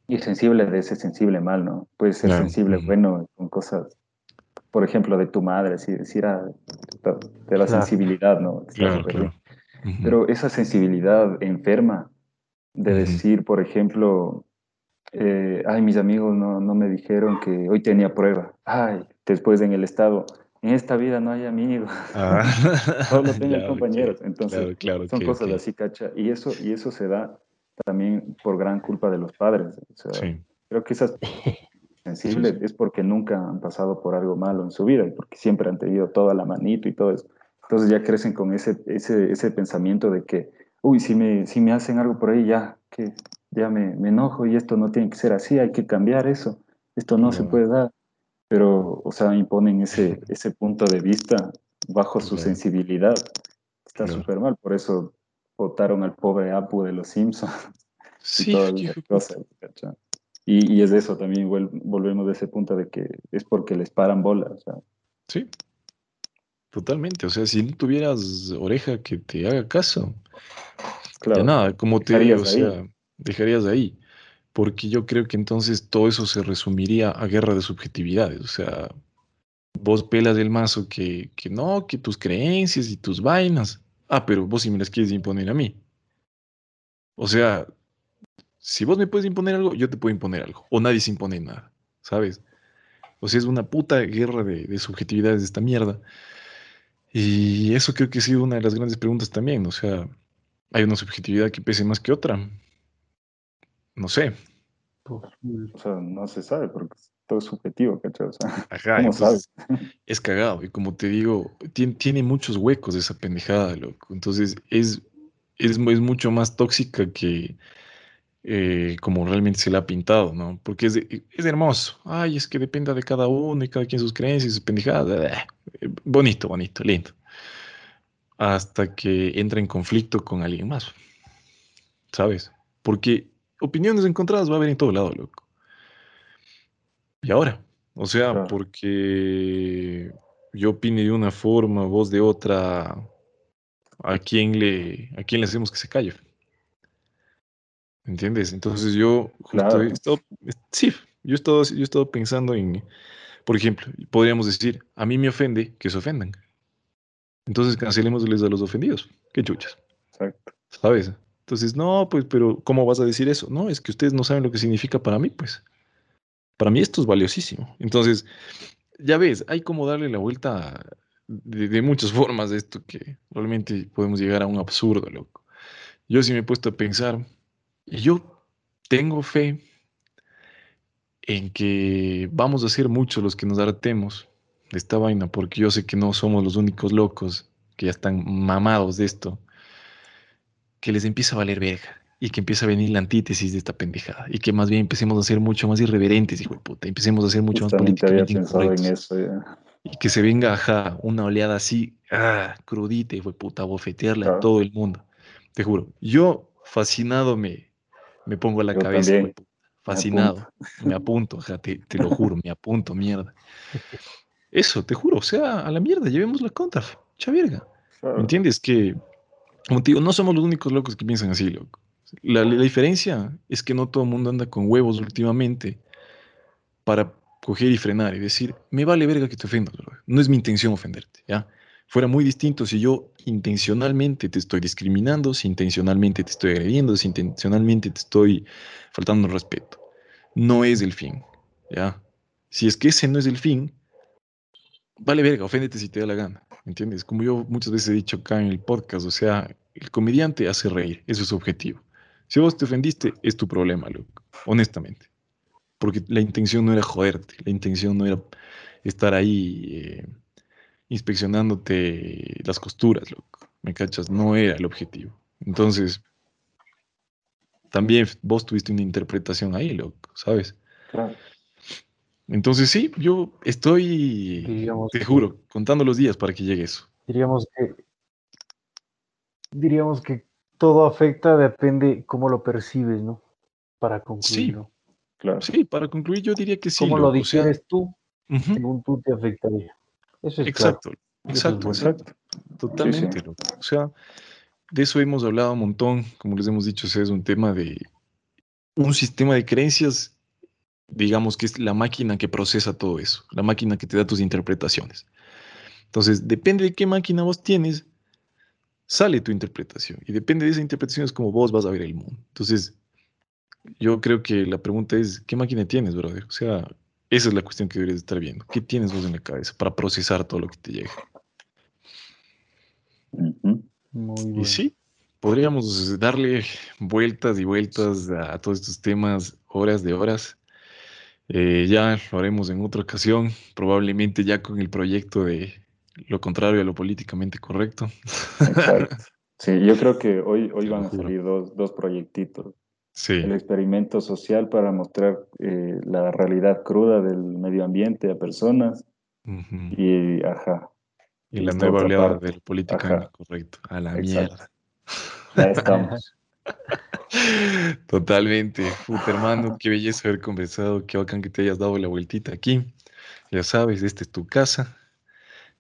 [0.09, 1.89] Y sensible de ese sensible mal, ¿no?
[1.97, 3.97] Puede ser sensible bueno con cosas
[4.73, 6.43] por ejemplo, de tu madre, si decir ah,
[7.47, 8.65] de la sensibilidad, ¿no?
[8.75, 9.05] Claro,
[10.03, 12.11] Pero esa sensibilidad enferma
[12.75, 14.45] de decir, por ejemplo,
[15.13, 18.55] eh, ay, mis amigos no, no, me dijeron que hoy tenía prueba.
[18.65, 20.25] Ay, después en el estado,
[20.63, 22.45] en esta vida no hay amigos, ah.
[23.09, 24.23] solo tengo compañeros.
[24.23, 24.77] Entonces,
[25.11, 26.13] son cosas así, cacha.
[26.17, 27.39] Y eso, y eso se da
[27.85, 29.81] también por gran culpa de los padres.
[30.69, 31.19] Creo que esas
[32.05, 35.69] sensibles es porque nunca han pasado por algo malo en su vida y porque siempre
[35.69, 37.29] han tenido toda la manito y todo eso.
[37.73, 40.51] Entonces ya crecen con ese, ese, ese pensamiento de que,
[40.83, 43.15] uy, si me, si me hacen algo por ahí, ya, que
[43.51, 46.63] ya me, me enojo y esto no tiene que ser así, hay que cambiar eso,
[46.97, 47.91] esto no se puede dar.
[48.47, 51.51] Pero, o sea, imponen ese, ese punto de vista
[51.89, 53.15] bajo su sensibilidad.
[53.87, 55.15] Está súper mal, por eso
[55.57, 57.53] votaron al pobre Apu de los Simpsons.
[58.25, 59.39] Sí, y cosas,
[60.47, 64.23] y, y, es eso también, volvemos de ese punto de que es porque les paran
[64.23, 64.63] bolas.
[65.27, 65.49] Sí,
[66.73, 67.27] totalmente.
[67.27, 70.13] O sea, si no tuvieras oreja que te haga caso,
[71.21, 72.85] claro, nada, como te digo, o sea,
[73.19, 73.99] dejarías de ahí.
[74.53, 78.41] Porque yo creo que entonces todo eso se resumiría a guerra de subjetividades.
[78.41, 78.89] O sea,
[79.81, 83.81] vos pelas del mazo que, que no, que tus creencias y tus vainas.
[84.09, 85.77] Ah, pero vos si me las quieres imponer a mí.
[87.15, 87.67] O sea,
[88.59, 90.67] si vos me puedes imponer algo, yo te puedo imponer algo.
[90.71, 92.43] O nadie se impone nada, ¿sabes?
[93.21, 96.01] O sea, es una puta guerra de, de subjetividades de esta mierda.
[97.13, 99.67] Y eso creo que ha sido una de las grandes preguntas también.
[99.67, 100.09] O sea,
[100.73, 102.39] ¿hay una subjetividad que pese más que otra?
[103.95, 104.35] No sé.
[105.05, 105.23] o
[105.79, 106.97] sea, no se sabe porque
[107.27, 108.29] todo es subjetivo, ¿cachai?
[108.29, 109.03] O sea, Ajá,
[110.07, 110.63] es cagado.
[110.63, 114.15] Y como te digo, tiene, tiene muchos huecos esa pendejada, loco.
[114.15, 115.03] Entonces es,
[115.59, 117.57] es, es mucho más tóxica que
[118.45, 120.59] eh, como realmente se la ha pintado, ¿no?
[120.63, 121.99] Porque es, de- es hermoso.
[122.05, 125.47] Ay, es que dependa de cada uno y cada quien sus creencias, sus pendejadas.
[125.81, 127.11] Eh, Bonito, bonito, lindo.
[128.39, 130.93] Hasta que entra en conflicto con alguien más,
[132.13, 132.51] ¿sabes?
[132.83, 133.29] Porque
[133.61, 135.45] opiniones encontradas va a haber en todo lado, loco.
[137.23, 137.61] Y ahora,
[137.95, 138.47] o sea, Claro.
[138.49, 140.11] porque
[140.53, 142.97] yo opine de una forma, vos de otra,
[144.03, 146.13] ¿a quién le, a quién le hacemos que se calle?
[148.05, 148.53] ¿Entiendes?
[148.53, 149.83] Entonces yo justo Claro.
[149.83, 150.19] he estado,
[150.73, 150.93] sí,
[151.23, 152.83] yo he estado, yo he estado pensando en,
[153.45, 156.33] por ejemplo, podríamos decir, a mí me ofende que se ofendan.
[157.47, 159.09] Entonces cancelémosles a los ofendidos.
[159.33, 159.79] Qué chuchas,
[160.13, 160.53] Exacto.
[160.69, 161.13] ¿sabes?
[161.41, 163.49] Entonces, no, pues, pero ¿cómo vas a decir eso?
[163.51, 165.63] No, es que ustedes no saben lo que significa para mí, pues.
[166.57, 167.75] Para mí esto es valiosísimo.
[167.79, 168.25] Entonces,
[168.99, 170.85] ya ves, hay como darle la vuelta
[171.27, 175.45] de, de muchas formas de esto que realmente podemos llegar a un absurdo, loco.
[176.09, 177.27] Yo sí me he puesto a pensar,
[177.87, 178.45] y yo
[178.89, 179.61] tengo fe
[181.23, 184.29] en que vamos a ser muchos los que nos hartemos
[184.71, 188.25] de esta vaina, porque yo sé que no somos los únicos locos que ya están
[188.27, 189.39] mamados de esto,
[190.81, 193.73] que les empieza a valer verga y que empieza a venir la antítesis de esta
[193.73, 197.25] pendejada y que más bien empecemos a ser mucho más irreverentes, hijo de puta, empecemos
[197.25, 199.59] a ser mucho más Justamente políticamente pensado en incorrectos eso ya.
[199.85, 204.37] y que se venga ajá, una oleada así, ah, crudita, hijo de puta, a bofetearla
[204.37, 205.05] a todo el mundo.
[205.53, 207.72] Te juro, yo fascinado me,
[208.27, 209.35] me pongo a la Yo cabeza, también.
[209.83, 210.49] fascinado,
[210.85, 213.35] me apunto, te, te lo juro, me apunto, mierda.
[214.51, 216.83] Eso, te juro, o sea, a la mierda, llevemos la contra,
[217.19, 217.67] chavirga.
[218.01, 218.17] Claro.
[218.17, 218.61] ¿Me entiendes?
[218.61, 218.95] Que,
[219.69, 221.81] como te digo, no somos los únicos locos que piensan así, loco.
[222.23, 225.79] La, la diferencia es que no todo el mundo anda con huevos últimamente
[226.85, 227.13] para
[227.43, 229.93] coger y frenar y decir, me vale verga que te ofendas, bro.
[230.07, 231.49] No es mi intención ofenderte, ¿ya?
[231.93, 237.09] Fuera muy distinto si yo intencionalmente te estoy discriminando, si intencionalmente te estoy agrediendo, si
[237.09, 238.47] intencionalmente te estoy
[238.93, 239.79] faltando respeto.
[240.35, 241.23] No es el fin,
[241.71, 242.03] ¿ya?
[242.49, 243.75] Si es que ese no es el fin,
[245.01, 247.05] vale verga, oféndete si te da la gana, ¿entiendes?
[247.05, 250.71] Como yo muchas veces he dicho acá en el podcast, o sea, el comediante hace
[250.71, 251.83] reír, eso es su objetivo.
[252.27, 255.11] Si vos te ofendiste, es tu problema, loco, honestamente.
[255.77, 258.19] Porque la intención no era joderte, la intención no era
[258.83, 260.07] estar ahí eh,
[260.93, 263.41] inspeccionándote las costuras, loco.
[263.63, 264.11] ¿Me cachas?
[264.11, 265.19] No era el objetivo.
[265.41, 266.03] Entonces,
[267.71, 270.55] también vos tuviste una interpretación ahí, loco, ¿sabes?
[270.91, 271.15] Claro.
[272.29, 276.89] Entonces sí, yo estoy, Diríamos te que- juro, contando los días para que llegue eso.
[277.07, 277.85] Diríamos que
[279.51, 280.27] diríamos que
[280.59, 283.23] todo afecta, depende cómo lo percibes, ¿no?
[283.79, 284.71] Para concluir, Sí, ¿no?
[285.17, 285.41] Claro.
[285.41, 286.79] Sí, para concluir yo diría que sí.
[286.85, 287.95] Cómo lo loco, o sea, digieres tú,
[288.29, 289.75] ujú, según tú te afectaría.
[290.23, 290.93] Eso es Exacto,
[291.25, 292.57] exacto, exacto, Exacto.
[292.59, 293.21] totalmente.
[293.23, 293.43] loco.
[293.59, 293.91] O sea,
[294.71, 297.53] de eso hemos hablado un montón, como les hemos dicho, o sea, es un tema
[297.53, 297.79] de
[298.75, 300.17] un sistema de creencias,
[300.89, 304.21] digamos que es la máquina que procesa todo eso, la máquina que te da tus
[304.21, 305.07] interpretaciones.
[305.87, 307.85] Entonces, depende de qué máquina vos tienes,
[308.87, 310.01] sale tu interpretación.
[310.07, 312.17] Y depende de esa interpretación es como vos vas a ver el mundo.
[312.29, 312.75] Entonces,
[313.79, 316.25] yo creo que la pregunta es, ¿qué máquina tienes, brother?
[316.25, 316.67] O sea,
[317.13, 318.47] esa es la cuestión que deberías estar viendo.
[318.47, 320.91] ¿Qué tienes vos en la cabeza para procesar todo lo que te llega?
[323.93, 324.45] Muy Y bueno.
[324.45, 324.77] sí,
[325.21, 326.45] podríamos darle
[326.81, 330.39] vueltas y vueltas a, a todos estos temas, horas de horas.
[331.29, 335.63] Eh, ya lo haremos en otra ocasión, probablemente ya con el proyecto de
[336.09, 337.91] lo contrario a lo políticamente correcto.
[338.39, 338.97] Exacto.
[339.39, 342.55] Sí, yo creo que hoy, hoy van a salir dos, dos proyectitos.
[342.95, 348.85] Sí, El experimento social para mostrar eh, la realidad cruda del medio ambiente a personas
[349.25, 350.69] y, ajá,
[351.31, 352.27] Y la nueva oleada parte.
[352.27, 353.11] de lo políticamente Ajá.
[353.13, 353.59] correcto.
[353.71, 354.21] A la Exacto.
[354.37, 354.51] mierda.
[355.37, 356.15] ya estamos.
[357.87, 358.63] Totalmente.
[358.87, 360.85] Puta, hermano, qué belleza haber conversado.
[360.87, 362.75] Qué bacán que te hayas dado la vueltita aquí.
[363.31, 364.77] Ya sabes, esta es tu casa.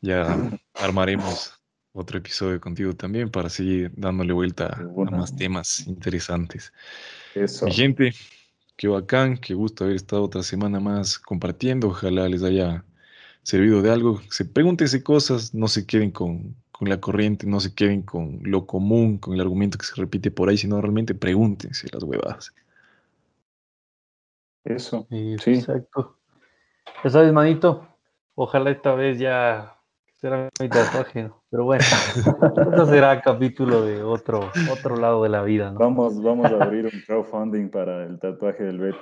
[0.00, 0.38] Ya
[0.74, 1.58] armaremos
[1.92, 6.72] otro episodio contigo también para seguir dándole vuelta a- más temas interesantes.
[7.34, 7.66] Eso.
[7.66, 8.12] Mi gente,
[8.76, 11.88] qué bacán, qué gusto haber estado otra semana más compartiendo.
[11.88, 12.84] Ojalá les haya
[13.42, 14.20] servido de algo.
[14.30, 19.18] Se pregúntense cosas, no se queden con, la corriente, no se queden con lo común,
[19.18, 22.52] con el argumento que se repite por ahí, sino realmente pregúntense las huevadas.
[24.64, 25.06] Eso.
[25.10, 26.16] Sí, Exacto.
[27.04, 27.88] Ya sabes, manito,
[28.34, 29.76] ojalá esta vez ya
[30.22, 31.82] será mi tatuaje, pero bueno,
[32.70, 35.80] esto será capítulo de otro, otro lado de la vida, ¿no?
[35.80, 39.00] Vamos, vamos a abrir un crowdfunding para el tatuaje del Beto.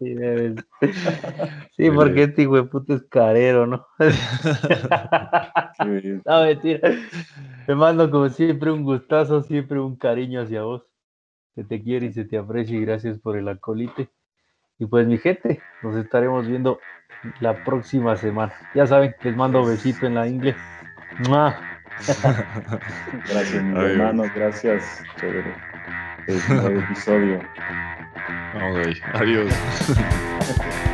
[0.00, 0.16] sí,
[1.76, 3.86] sí porque este hijo de puta es carero, ¿no?
[6.26, 6.90] no, mentira.
[7.64, 10.82] Te mando como siempre un gustazo, siempre un cariño hacia vos.
[11.54, 14.10] Se te quiere y se te aprecia y gracias por el acolite.
[14.82, 16.80] Y pues mi gente, nos estaremos viendo
[17.38, 18.52] la próxima semana.
[18.74, 20.56] Ya saben, les mando besito en la ingle.
[23.28, 25.04] gracias, mi hermano, gracias.
[25.20, 25.54] Chévere.
[26.26, 27.38] Es un episodio.
[28.54, 28.94] Vamos ahí.
[29.14, 29.52] Adiós.